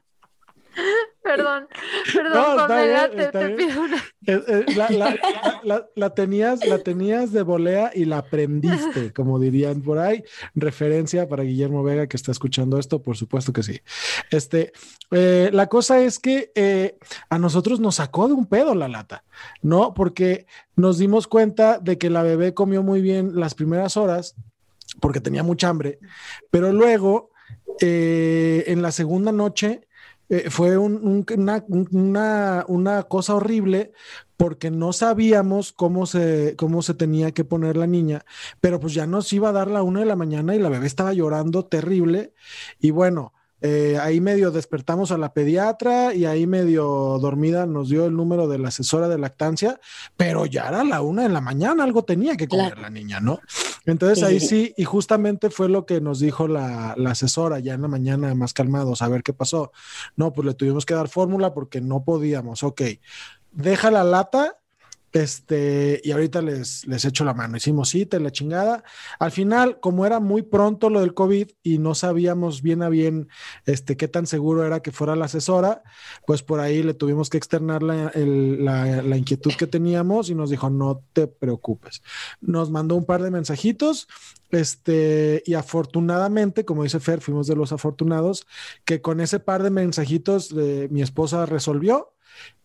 Perdón, 1.23 1.67
perdón, 2.13 2.33
No, 2.33 2.51
está 2.51 2.67
Pamela, 2.67 3.07
bien, 3.07 3.31
te, 3.31 3.49
pido 3.51 3.81
una. 3.81 3.97
Eh, 4.25 4.41
eh, 4.47 4.65
la, 4.77 4.89
la- 4.89 5.09
la- 5.09 5.61
la- 5.63 5.87
la 5.95 6.09
tenías, 6.13 6.65
la 6.65 6.79
tenías 6.79 7.31
de 7.33 7.41
volea 7.43 7.91
y 7.93 8.05
la 8.05 8.19
aprendiste, 8.19 9.11
como 9.15 9.37
dirían 9.39 9.81
por 9.81 9.99
ahí. 9.99 10.23
Referencia 10.55 11.27
para 11.27 11.43
Guillermo 11.43 11.83
Vega 11.83 12.07
que 12.07 12.15
está 12.17 12.31
escuchando 12.31 12.77
esto, 12.77 13.01
por 13.01 13.15
supuesto 13.17 13.51
que 13.53 13.63
sí. 13.63 13.81
Este, 14.31 14.71
eh, 15.11 15.49
la 15.53 15.67
cosa 15.67 16.01
es 16.01 16.19
que 16.19 16.51
eh, 16.55 16.97
a 17.29 17.37
nosotros 17.37 17.79
nos 17.79 17.95
sacó 17.95 18.27
de 18.27 18.33
un 18.33 18.45
pedo 18.45 18.75
la 18.75 18.87
lata, 18.87 19.23
¿no? 19.61 19.93
Porque 19.93 20.45
nos 20.75 20.97
dimos 20.97 21.27
cuenta 21.27 21.79
de 21.79 21.97
que 21.97 22.09
la 22.09 22.23
bebé 22.23 22.53
comió 22.53 22.81
muy 22.83 23.01
bien 23.01 23.31
las 23.39 23.55
primeras 23.55 23.97
horas 23.97 24.35
porque 25.01 25.19
tenía 25.21 25.43
mucha 25.43 25.69
hambre, 25.69 25.99
pero 26.51 26.71
luego 26.71 27.31
eh, 27.81 28.63
en 28.67 28.81
la 28.81 28.91
segunda 28.91 29.31
noche 29.31 29.81
eh, 30.29 30.49
fue 30.49 30.77
un- 30.77 30.95
un- 31.05 31.25
una, 31.37 31.65
una, 31.69 32.65
una 32.67 33.03
cosa 33.03 33.35
horrible 33.35 33.91
porque 34.37 34.71
no 34.71 34.93
sabíamos 34.93 35.73
cómo 35.73 36.05
se, 36.05 36.55
cómo 36.57 36.81
se 36.81 36.93
tenía 36.95 37.31
que 37.31 37.45
poner 37.45 37.77
la 37.77 37.87
niña, 37.87 38.25
pero 38.61 38.79
pues 38.79 38.93
ya 38.93 39.05
nos 39.07 39.31
iba 39.33 39.49
a 39.49 39.51
dar 39.51 39.69
la 39.69 39.83
una 39.83 40.01
de 40.01 40.05
la 40.05 40.15
mañana 40.15 40.55
y 40.55 40.59
la 40.59 40.69
bebé 40.69 40.87
estaba 40.87 41.13
llorando 41.13 41.65
terrible 41.65 42.33
y 42.79 42.91
bueno. 42.91 43.32
Eh, 43.65 43.97
ahí 43.97 44.19
medio 44.19 44.51
despertamos 44.51 45.13
a 45.13 45.17
la 45.17 45.31
pediatra 45.31 46.13
y 46.13 46.25
ahí 46.25 46.45
medio 46.45 47.17
dormida 47.21 47.65
nos 47.65 47.87
dio 47.87 48.05
el 48.05 48.13
número 48.13 48.49
de 48.49 48.59
la 48.59 48.67
asesora 48.67 49.07
de 49.07 49.17
lactancia, 49.17 49.79
pero 50.17 50.45
ya 50.45 50.67
era 50.67 50.83
la 50.83 50.99
una 50.99 51.23
de 51.23 51.29
la 51.29 51.39
mañana, 51.39 51.85
algo 51.85 52.03
tenía 52.03 52.35
que 52.35 52.49
comer 52.49 52.77
la 52.77 52.89
niña, 52.89 53.21
¿no? 53.21 53.39
Entonces 53.85 54.19
Sí, 54.19 54.25
ahí 54.25 54.39
sí, 54.41 54.47
sí, 54.47 54.73
y 54.75 54.83
justamente 54.83 55.49
fue 55.49 55.69
lo 55.69 55.85
que 55.85 56.01
nos 56.01 56.19
dijo 56.19 56.49
la, 56.49 56.93
la 56.97 57.11
asesora 57.11 57.59
ya 57.59 57.73
en 57.73 57.83
la 57.83 57.87
mañana, 57.87 58.35
más 58.35 58.51
calmados, 58.51 59.01
a 59.01 59.07
ver 59.07 59.23
qué 59.23 59.31
pasó. 59.31 59.71
No, 60.17 60.33
pues 60.33 60.45
le 60.45 60.55
tuvimos 60.55 60.85
que 60.85 60.93
dar 60.93 61.07
fórmula 61.07 61.53
porque 61.53 61.79
no 61.79 62.03
podíamos. 62.03 62.63
Ok, 62.63 62.81
deja 63.53 63.91
la 63.91 64.03
lata. 64.03 64.57
Este, 65.13 66.01
y 66.03 66.11
ahorita 66.11 66.41
les, 66.41 66.87
les 66.87 67.05
echo 67.05 67.23
la 67.23 67.35
mano. 67.35 67.55
Hicimos 67.55 67.89
cita 67.89 68.17
y 68.17 68.19
la 68.19 68.31
chingada. 68.31 68.83
Al 69.19 69.31
final, 69.31 69.79
como 69.79 70.07
era 70.07 70.19
muy 70.19 70.41
pronto 70.41 70.89
lo 70.89 71.01
del 71.01 71.13
COVID 71.13 71.49
y 71.61 71.77
no 71.77 71.93
sabíamos 71.93 72.63
bien 72.63 72.81
a 72.81 72.89
bien 72.89 73.29
este, 73.67 73.95
qué 73.95 74.07
tan 74.07 74.25
seguro 74.25 74.65
era 74.65 74.81
que 74.81 74.91
fuera 74.91 75.15
la 75.15 75.25
asesora, 75.25 75.83
pues 76.25 76.41
por 76.41 76.59
ahí 76.59 76.81
le 76.81 76.95
tuvimos 76.95 77.29
que 77.29 77.37
externar 77.37 77.83
la, 77.83 78.11
la 78.15 79.17
inquietud 79.17 79.53
que 79.57 79.67
teníamos 79.67 80.31
y 80.31 80.35
nos 80.35 80.49
dijo, 80.49 80.71
no 80.71 81.03
te 81.13 81.27
preocupes. 81.27 82.01
Nos 82.41 82.71
mandó 82.71 82.95
un 82.95 83.05
par 83.05 83.21
de 83.21 83.29
mensajitos, 83.29 84.07
este, 84.49 85.43
y 85.45 85.53
afortunadamente, 85.53 86.65
como 86.65 86.83
dice 86.83 86.99
Fer, 86.99 87.21
fuimos 87.21 87.45
de 87.45 87.55
los 87.55 87.71
afortunados, 87.71 88.47
que 88.83 89.01
con 89.01 89.21
ese 89.21 89.39
par 89.39 89.61
de 89.61 89.69
mensajitos 89.69 90.51
eh, 90.57 90.87
mi 90.89 91.03
esposa 91.03 91.45
resolvió 91.45 92.13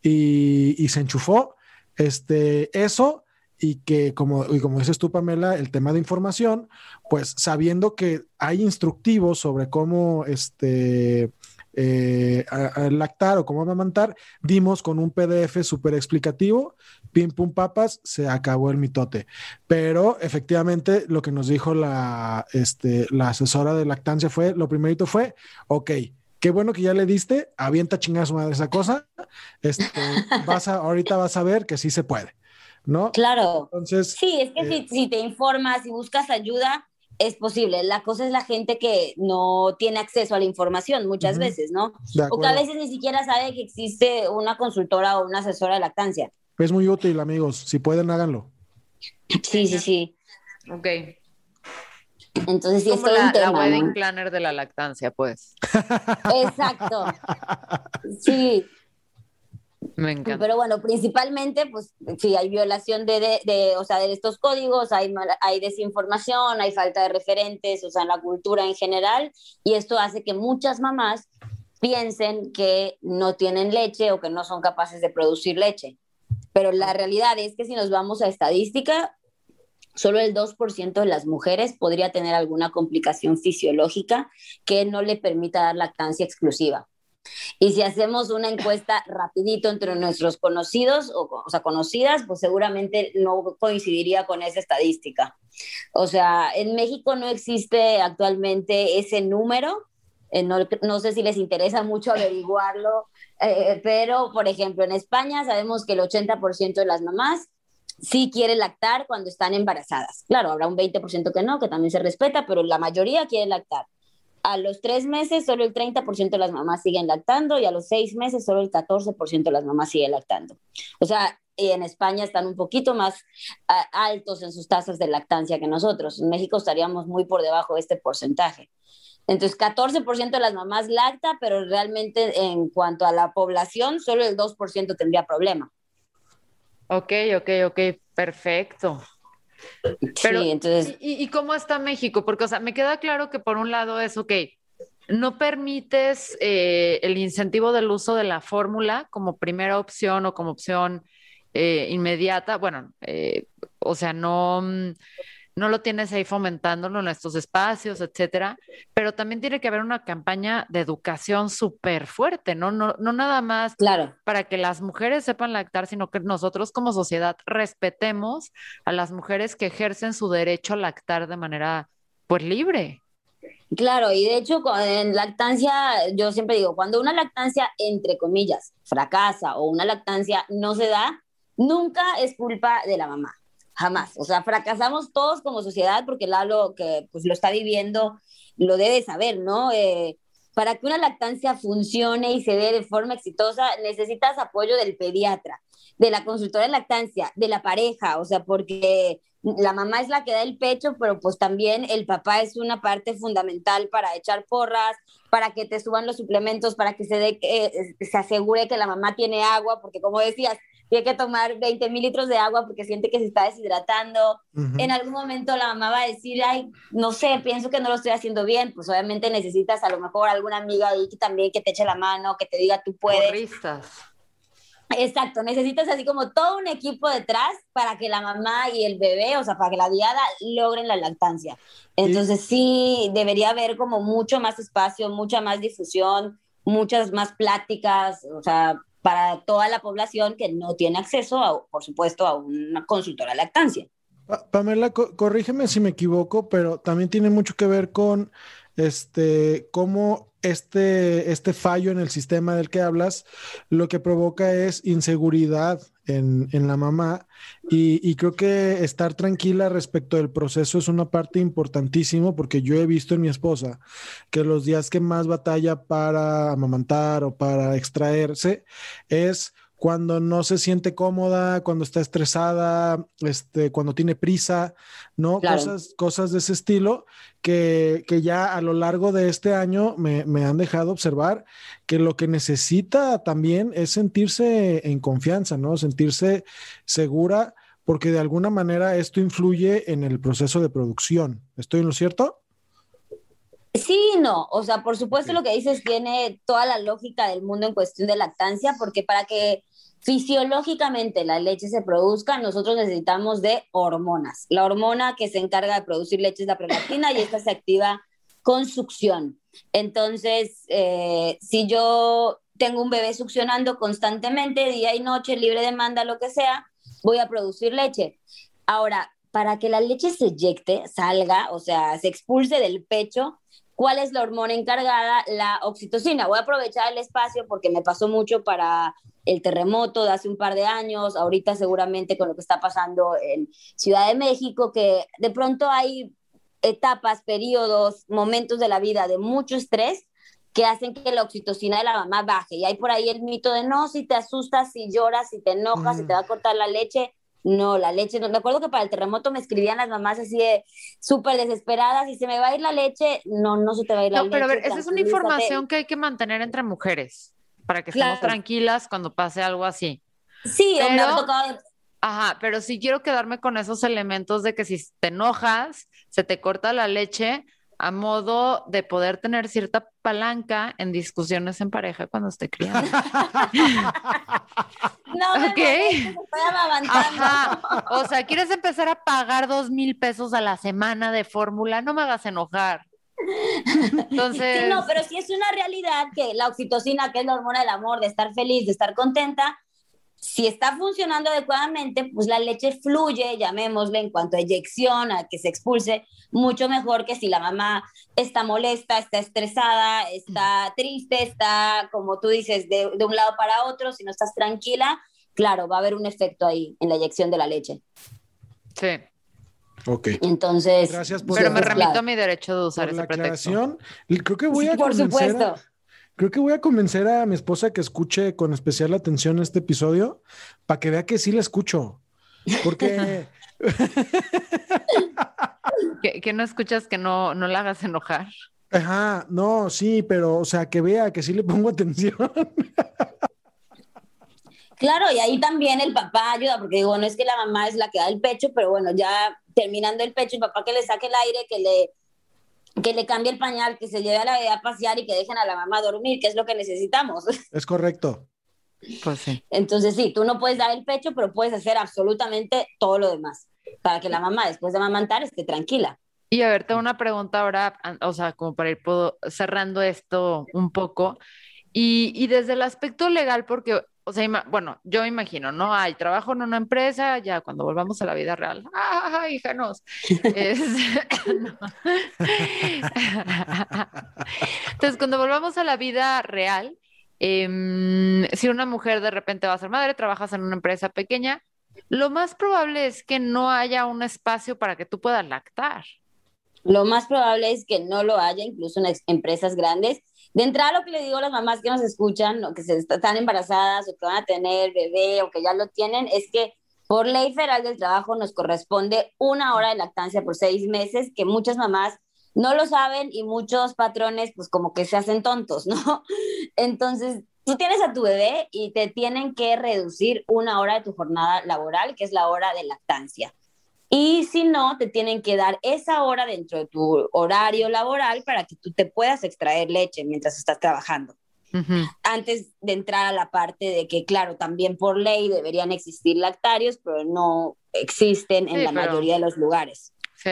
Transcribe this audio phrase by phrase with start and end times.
[0.02, 1.57] y, y se enchufó.
[1.98, 3.24] Este, eso
[3.60, 6.68] y que como, y como dices tú, Pamela, el tema de información,
[7.10, 11.32] pues sabiendo que hay instructivos sobre cómo este,
[11.74, 12.44] eh,
[12.90, 16.76] lactar o cómo amamantar, dimos con un PDF súper explicativo,
[17.12, 19.26] pim pum papas, se acabó el mitote.
[19.66, 25.06] Pero efectivamente lo que nos dijo la, este, la asesora de lactancia fue, lo primerito
[25.06, 25.34] fue,
[25.66, 25.90] ok,
[26.40, 29.06] qué bueno que ya le diste, avienta a chingar a su madre esa cosa,
[29.62, 29.84] este,
[30.46, 32.34] vas a, ahorita vas a ver que sí se puede,
[32.84, 33.12] ¿no?
[33.12, 33.68] Claro.
[33.72, 37.82] Entonces, Sí, es que Eh, si, si te informas, si buscas ayuda, es posible.
[37.82, 41.92] La cosa es la gente que no tiene acceso a la información muchas veces, ¿no?
[42.14, 45.74] de O que a veces ni siquiera sabe que existe una consultora o una asesora
[45.74, 46.30] de lactancia.
[46.58, 47.56] Es muy útil, amigos.
[47.56, 48.50] Si pueden, háganlo.
[49.42, 50.16] Sí, sí, sí.
[50.70, 50.86] Ok.
[52.46, 53.52] Entonces sí, es todo la, un tema.
[53.52, 53.92] la wedding ¿no?
[53.92, 55.54] planner de la lactancia, pues.
[56.34, 57.04] Exacto.
[58.20, 58.64] Sí,
[59.96, 60.38] Me encanta.
[60.38, 64.92] pero bueno, principalmente, pues sí, hay violación de, de, de, o sea, de estos códigos,
[64.92, 69.32] hay, hay desinformación, hay falta de referentes, o sea, en la cultura en general,
[69.64, 71.28] y esto hace que muchas mamás
[71.80, 75.96] piensen que no tienen leche o que no son capaces de producir leche.
[76.52, 79.16] Pero la realidad es que si nos vamos a estadística,
[79.98, 84.30] solo el 2% de las mujeres podría tener alguna complicación fisiológica
[84.64, 86.88] que no le permita dar lactancia exclusiva.
[87.58, 93.12] Y si hacemos una encuesta rapidito entre nuestros conocidos o, o sea, conocidas, pues seguramente
[93.16, 95.36] no coincidiría con esa estadística.
[95.92, 99.84] O sea, en México no existe actualmente ese número.
[100.30, 103.08] Eh, no, no sé si les interesa mucho averiguarlo,
[103.40, 107.48] eh, pero por ejemplo, en España sabemos que el 80% de las mamás
[108.00, 110.24] sí quiere lactar cuando están embarazadas.
[110.28, 113.86] Claro, habrá un 20% que no, que también se respeta, pero la mayoría quiere lactar.
[114.42, 117.88] A los tres meses, solo el 30% de las mamás siguen lactando y a los
[117.88, 120.56] seis meses, solo el 14% de las mamás siguen lactando.
[121.00, 123.24] O sea, en España están un poquito más
[123.92, 126.20] altos en sus tasas de lactancia que nosotros.
[126.20, 128.70] En México estaríamos muy por debajo de este porcentaje.
[129.26, 134.36] Entonces, 14% de las mamás lacta, pero realmente en cuanto a la población, solo el
[134.36, 135.70] 2% tendría problema.
[136.88, 137.80] Ok, ok, ok,
[138.14, 139.02] perfecto.
[140.22, 140.96] Pero, sí, entonces...
[141.00, 142.24] ¿y, ¿y, cómo está México?
[142.24, 144.32] Porque, o sea, me queda claro que por un lado es, ok,
[145.08, 150.50] no permites eh, el incentivo del uso de la fórmula como primera opción o como
[150.50, 151.02] opción
[151.54, 152.58] eh, inmediata.
[152.58, 153.46] Bueno, eh,
[153.78, 154.92] o sea, no mm,
[155.58, 158.56] no lo tienes ahí fomentándolo en estos espacios, etcétera,
[158.94, 162.70] pero también tiene que haber una campaña de educación súper fuerte, ¿no?
[162.70, 162.94] ¿no?
[162.98, 164.14] No nada más claro.
[164.24, 168.52] para que las mujeres sepan lactar, sino que nosotros como sociedad respetemos
[168.84, 171.88] a las mujeres que ejercen su derecho a lactar de manera,
[172.28, 173.02] pues, libre.
[173.76, 175.72] Claro, y de hecho en lactancia,
[176.14, 181.22] yo siempre digo, cuando una lactancia, entre comillas, fracasa o una lactancia no se da,
[181.56, 183.34] nunca es culpa de la mamá
[183.78, 184.12] jamás.
[184.16, 188.18] O sea, fracasamos todos como sociedad porque Lalo, que pues lo está viviendo,
[188.56, 189.70] lo debe saber, ¿no?
[189.70, 190.18] Eh,
[190.54, 195.62] para que una lactancia funcione y se dé de forma exitosa, necesitas apoyo del pediatra,
[195.96, 200.24] de la consultora de lactancia, de la pareja, o sea, porque la mamá es la
[200.24, 204.44] que da el pecho, pero pues también el papá es una parte fundamental para echar
[204.46, 204.96] porras,
[205.30, 208.88] para que te suban los suplementos, para que se, dé, eh, se asegure que la
[208.88, 212.84] mamá tiene agua, porque como decías, tiene que tomar 20 mil litros de agua porque
[212.84, 214.40] siente que se está deshidratando.
[214.78, 217.94] En algún momento la mamá va a decir, ay, no sé, pienso que no lo
[217.94, 218.72] estoy haciendo bien.
[218.74, 221.94] Pues obviamente necesitas a lo mejor alguna amiga ahí que también que te eche la
[221.94, 223.22] mano, que te diga, tú puedes.
[224.96, 229.36] Exacto, necesitas así como todo un equipo detrás para que la mamá y el bebé,
[229.36, 231.58] o sea, para que la diada logren la lactancia.
[231.94, 238.42] Entonces sí, debería haber como mucho más espacio, mucha más difusión, muchas más pláticas, o
[238.42, 243.32] sea, para toda la población que no tiene acceso, a, por supuesto, a una consultora
[243.32, 243.86] de lactancia.
[244.50, 248.30] Pamela, corrígeme si me equivoco, pero también tiene mucho que ver con
[248.76, 253.24] este cómo este, este fallo en el sistema del que hablas
[253.68, 257.26] lo que provoca es inseguridad en, la mamá.
[257.70, 262.86] Y, creo que estar tranquila respecto del proceso es una parte importantísima porque yo he
[262.86, 263.78] visto en mi esposa
[264.30, 268.64] que los días que más batalla para amamantar o para extraerse
[269.08, 274.74] es cuando no se siente cómoda, cuando está estresada, este, cuando tiene prisa,
[275.16, 275.40] ¿no?
[275.40, 277.06] Cosas, cosas de ese estilo
[277.40, 281.44] que, ya a lo largo de este año me, han dejado observar
[281.86, 285.76] que lo que necesita también es sentirse en confianza, ¿no?
[285.76, 286.44] Sentirse
[286.84, 291.40] segura, porque de alguna manera esto influye en el proceso de producción.
[291.56, 292.42] ¿Estoy en lo cierto?
[293.78, 297.66] Sí, no, o sea, por supuesto lo que dices tiene toda la lógica del mundo
[297.66, 299.64] en cuestión de lactancia, porque para que
[300.00, 304.46] fisiológicamente la leche se produzca, nosotros necesitamos de hormonas.
[304.48, 308.00] La hormona que se encarga de producir leche es la prolactina y esta se activa
[308.42, 309.40] con succión.
[309.72, 316.18] Entonces, eh, si yo tengo un bebé succionando constantemente, día y noche, libre demanda, lo
[316.18, 316.66] que sea,
[317.02, 318.18] voy a producir leche.
[318.66, 323.38] Ahora, para que la leche se eyecte, salga, o sea, se expulse del pecho,
[323.78, 325.24] ¿Cuál es la hormona encargada?
[325.28, 326.26] La oxitocina.
[326.26, 328.92] Voy a aprovechar el espacio porque me pasó mucho para
[329.24, 333.12] el terremoto de hace un par de años, ahorita seguramente con lo que está pasando
[333.22, 336.12] en Ciudad de México, que de pronto hay
[336.60, 340.08] etapas, periodos, momentos de la vida de mucho estrés
[340.52, 342.56] que hacen que la oxitocina de la mamá baje.
[342.56, 345.52] Y hay por ahí el mito de no, si te asustas, si lloras, si te
[345.52, 347.14] enojas, si te va a cortar la leche,
[347.48, 348.28] no, la leche, no.
[348.28, 350.64] Me acuerdo que para el terremoto me escribían las mamás así de
[351.00, 353.22] súper desesperadas y se me va a ir la leche.
[353.24, 354.28] No, no se te va a ir la leche.
[354.28, 357.34] No, pero a ver, esa es una información que hay que mantener entre mujeres
[357.64, 360.02] para que estemos tranquilas cuando pase algo así.
[360.44, 361.58] Sí, me ha tocado.
[362.00, 366.40] Ajá, pero sí quiero quedarme con esos elementos de que si te enojas, se te
[366.40, 367.44] corta la leche,
[367.78, 372.88] a modo de poder tener cierta palanca en discusiones en pareja cuando esté criando.
[375.14, 376.14] no, okay.
[377.90, 381.82] O sea, ¿quieres empezar a pagar dos mil pesos a la semana de fórmula?
[381.82, 382.86] No me hagas enojar.
[384.10, 384.62] Entonces...
[384.62, 387.68] Sí, no, pero sí es una realidad que la oxitocina, que es la hormona del
[387.68, 389.58] amor, de estar feliz, de estar contenta,
[390.20, 395.38] si está funcionando adecuadamente, pues la leche fluye, llamémosle, en cuanto a eyección, a que
[395.38, 397.84] se expulse, mucho mejor que si la mamá
[398.16, 403.92] está molesta, está estresada, está triste, está, como tú dices, de, un lado para otro,
[403.92, 405.00] si no estás tranquila,
[405.34, 407.80] claro, va a haber un efecto ahí en la eyección de la leche.
[408.74, 408.98] Sí.
[409.86, 410.08] Ok.
[410.22, 413.78] Entonces, Gracias por pero me remito a mi derecho de usar esa aclaración.
[414.08, 415.54] Creo que voy a por supuesto.
[416.18, 420.20] Creo que voy a convencer a mi esposa que escuche con especial atención este episodio
[420.66, 422.00] para que vea que sí la escucho.
[422.64, 423.28] Porque.
[426.02, 428.26] ¿Que, no escuchas que no, no la hagas enojar.
[428.72, 432.16] Ajá, no, sí, pero, o sea, que vea que sí le pongo atención.
[434.74, 437.76] Claro, y ahí también el papá ayuda, porque digo, no es que la mamá es
[437.76, 440.82] la que da el pecho, pero bueno, ya terminando el pecho, el papá que le
[440.82, 441.92] saque el aire, que le,
[442.82, 445.14] que le cambie el pañal, que se lleve a la bebé a pasear y que
[445.14, 447.24] dejen a la mamá dormir, que es lo que necesitamos.
[447.52, 448.26] Es correcto.
[449.02, 449.42] Pues sí.
[449.50, 453.48] Entonces sí, tú no puedes dar el pecho, pero puedes hacer absolutamente todo lo demás,
[453.82, 455.98] para que la mamá después de amamantar esté tranquila.
[456.30, 460.46] Y a ver, tengo una pregunta ahora, o sea, como para ir puedo- cerrando esto
[460.52, 461.18] un poco.
[461.72, 465.74] Y, y desde el aspecto legal, porque, o sea, bueno, yo imagino, ¿no?
[465.74, 468.64] Hay trabajo en una empresa, ya cuando volvamos a la vida real.
[468.74, 469.82] ¡Ah, híjanos!
[470.34, 470.58] Es-
[471.26, 471.58] no.
[474.72, 476.78] Entonces, cuando volvamos a la vida real,
[477.18, 481.44] em, si una mujer de repente va a ser madre, trabajas en una empresa pequeña,
[481.90, 485.84] lo más probable es que no haya un espacio para que tú puedas lactar.
[486.64, 490.00] Lo más probable es que no lo haya, incluso en empresas grandes.
[490.34, 492.74] De entrada, lo que le digo a las mamás que nos escuchan, o que se
[492.76, 496.30] est- están embarazadas, o que van a tener bebé, o que ya lo tienen, es
[496.32, 496.54] que
[496.86, 501.24] por ley federal del trabajo nos corresponde una hora de lactancia por seis meses, que
[501.24, 501.98] muchas mamás
[502.34, 506.02] no lo saben y muchos patrones, pues como que se hacen tontos, ¿no?
[506.56, 510.92] Entonces, tú tienes a tu bebé y te tienen que reducir una hora de tu
[510.92, 513.34] jornada laboral, que es la hora de lactancia.
[513.90, 518.44] Y si no, te tienen que dar esa hora dentro de tu horario laboral para
[518.44, 521.14] que tú te puedas extraer leche mientras estás trabajando.
[522.02, 526.78] Antes de entrar a la parte de que, claro, también por ley deberían existir lactarios,
[526.84, 529.94] pero no existen en Sí, la pero- mayoría de los lugares.
[530.16, 530.30] Sí.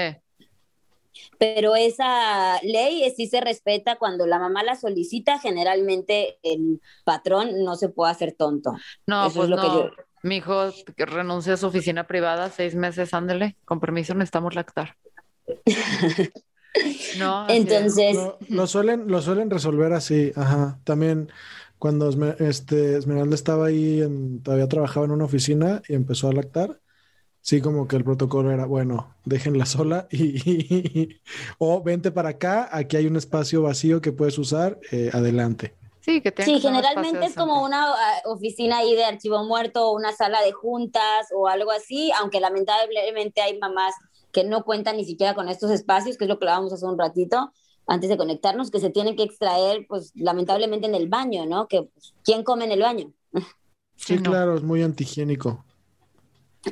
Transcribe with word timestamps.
Pero 1.38 1.74
esa 1.74 2.60
ley 2.62 3.10
sí 3.16 3.26
se 3.26 3.40
respeta 3.40 3.96
cuando 3.96 4.26
la 4.26 4.38
mamá 4.38 4.62
la 4.62 4.76
solicita, 4.76 5.38
generalmente 5.38 6.38
el 6.42 6.82
patrón 7.04 7.64
no 7.64 7.76
se 7.76 7.88
puede 7.88 8.12
hacer 8.12 8.32
tonto. 8.32 8.72
No, 9.06 9.26
Eso 9.26 9.36
pues 9.36 9.44
es 9.44 9.50
lo 9.50 9.56
que 9.56 9.68
no. 9.68 9.74
yo- 9.84 9.90
Mi 10.22 10.36
hijo 10.38 10.72
que 10.96 11.06
renunció 11.06 11.54
a 11.54 11.56
su 11.56 11.66
oficina 11.66 12.06
privada 12.06 12.50
seis 12.50 12.74
meses, 12.74 13.14
ándele. 13.14 13.56
Con 13.64 13.80
permiso, 13.80 14.14
necesitamos 14.14 14.54
lactar. 14.54 14.96
No. 17.18 17.46
Entonces, 17.48 18.14
Lo, 18.14 18.38
lo 18.50 18.66
suelen, 18.66 19.08
lo 19.08 19.22
suelen 19.22 19.48
resolver 19.48 19.94
así, 19.94 20.32
ajá. 20.36 20.78
También 20.84 21.30
cuando 21.78 22.10
este, 22.38 22.98
Esmeralda 22.98 23.34
estaba 23.34 23.66
ahí, 23.66 24.02
en- 24.02 24.42
todavía 24.42 24.68
trabajaba 24.68 25.06
en 25.06 25.12
una 25.12 25.24
oficina 25.24 25.80
y 25.88 25.94
empezó 25.94 26.28
a 26.28 26.32
lactar, 26.34 26.80
sí 27.40 27.62
como 27.62 27.88
que 27.88 27.96
el 27.96 28.04
protocolo 28.04 28.50
era, 28.50 28.66
bueno, 28.66 29.14
déjenla 29.24 29.64
sola 29.64 30.06
y, 30.10 31.18
o 31.58 31.82
vente 31.82 32.10
para 32.10 32.30
acá, 32.30 32.68
aquí 32.70 32.96
hay 32.98 33.06
un 33.06 33.16
espacio 33.16 33.62
vacío 33.62 34.02
que 34.02 34.12
puedes 34.12 34.36
usar, 34.38 34.78
eh, 34.92 35.10
adelante. 35.14 35.74
Sí, 36.06 36.20
que 36.20 36.32
Sí, 36.44 36.60
generalmente 36.60 37.26
es 37.26 37.34
como 37.34 37.64
una 37.64 37.90
ah, 37.90 38.22
oficina 38.26 38.78
ahí 38.78 38.94
de 38.94 39.04
archivo 39.04 39.42
muerto 39.42 39.88
o 39.88 39.96
una 39.96 40.12
sala 40.12 40.40
de 40.40 40.52
juntas 40.52 41.26
o 41.34 41.48
algo 41.48 41.72
así, 41.72 42.12
aunque 42.12 42.38
lamentablemente 42.38 43.40
hay 43.42 43.58
mamás 43.58 43.92
que 44.30 44.44
no 44.44 44.62
cuentan 44.62 44.98
ni 44.98 45.04
siquiera 45.04 45.34
con 45.34 45.48
estos 45.48 45.68
espacios, 45.72 46.16
que 46.16 46.24
es 46.24 46.28
lo 46.28 46.38
que 46.38 46.44
hablábamos 46.44 46.72
hace 46.72 46.86
un 46.86 46.96
ratito 46.96 47.50
antes 47.88 48.08
de 48.08 48.16
conectarnos, 48.16 48.70
que 48.70 48.78
se 48.78 48.90
tienen 48.90 49.16
que 49.16 49.24
extraer, 49.24 49.84
pues 49.88 50.12
lamentablemente 50.14 50.86
en 50.86 50.94
el 50.94 51.08
baño, 51.08 51.44
¿no? 51.44 51.66
Que 51.66 51.82
pues, 51.82 52.14
¿quién 52.22 52.44
come 52.44 52.66
en 52.66 52.72
el 52.72 52.82
baño? 52.82 53.12
Sí, 53.98 54.16
no. 54.16 54.30
claro, 54.30 54.54
es 54.54 54.62
muy 54.62 54.82
antihigiénico. 54.82 55.64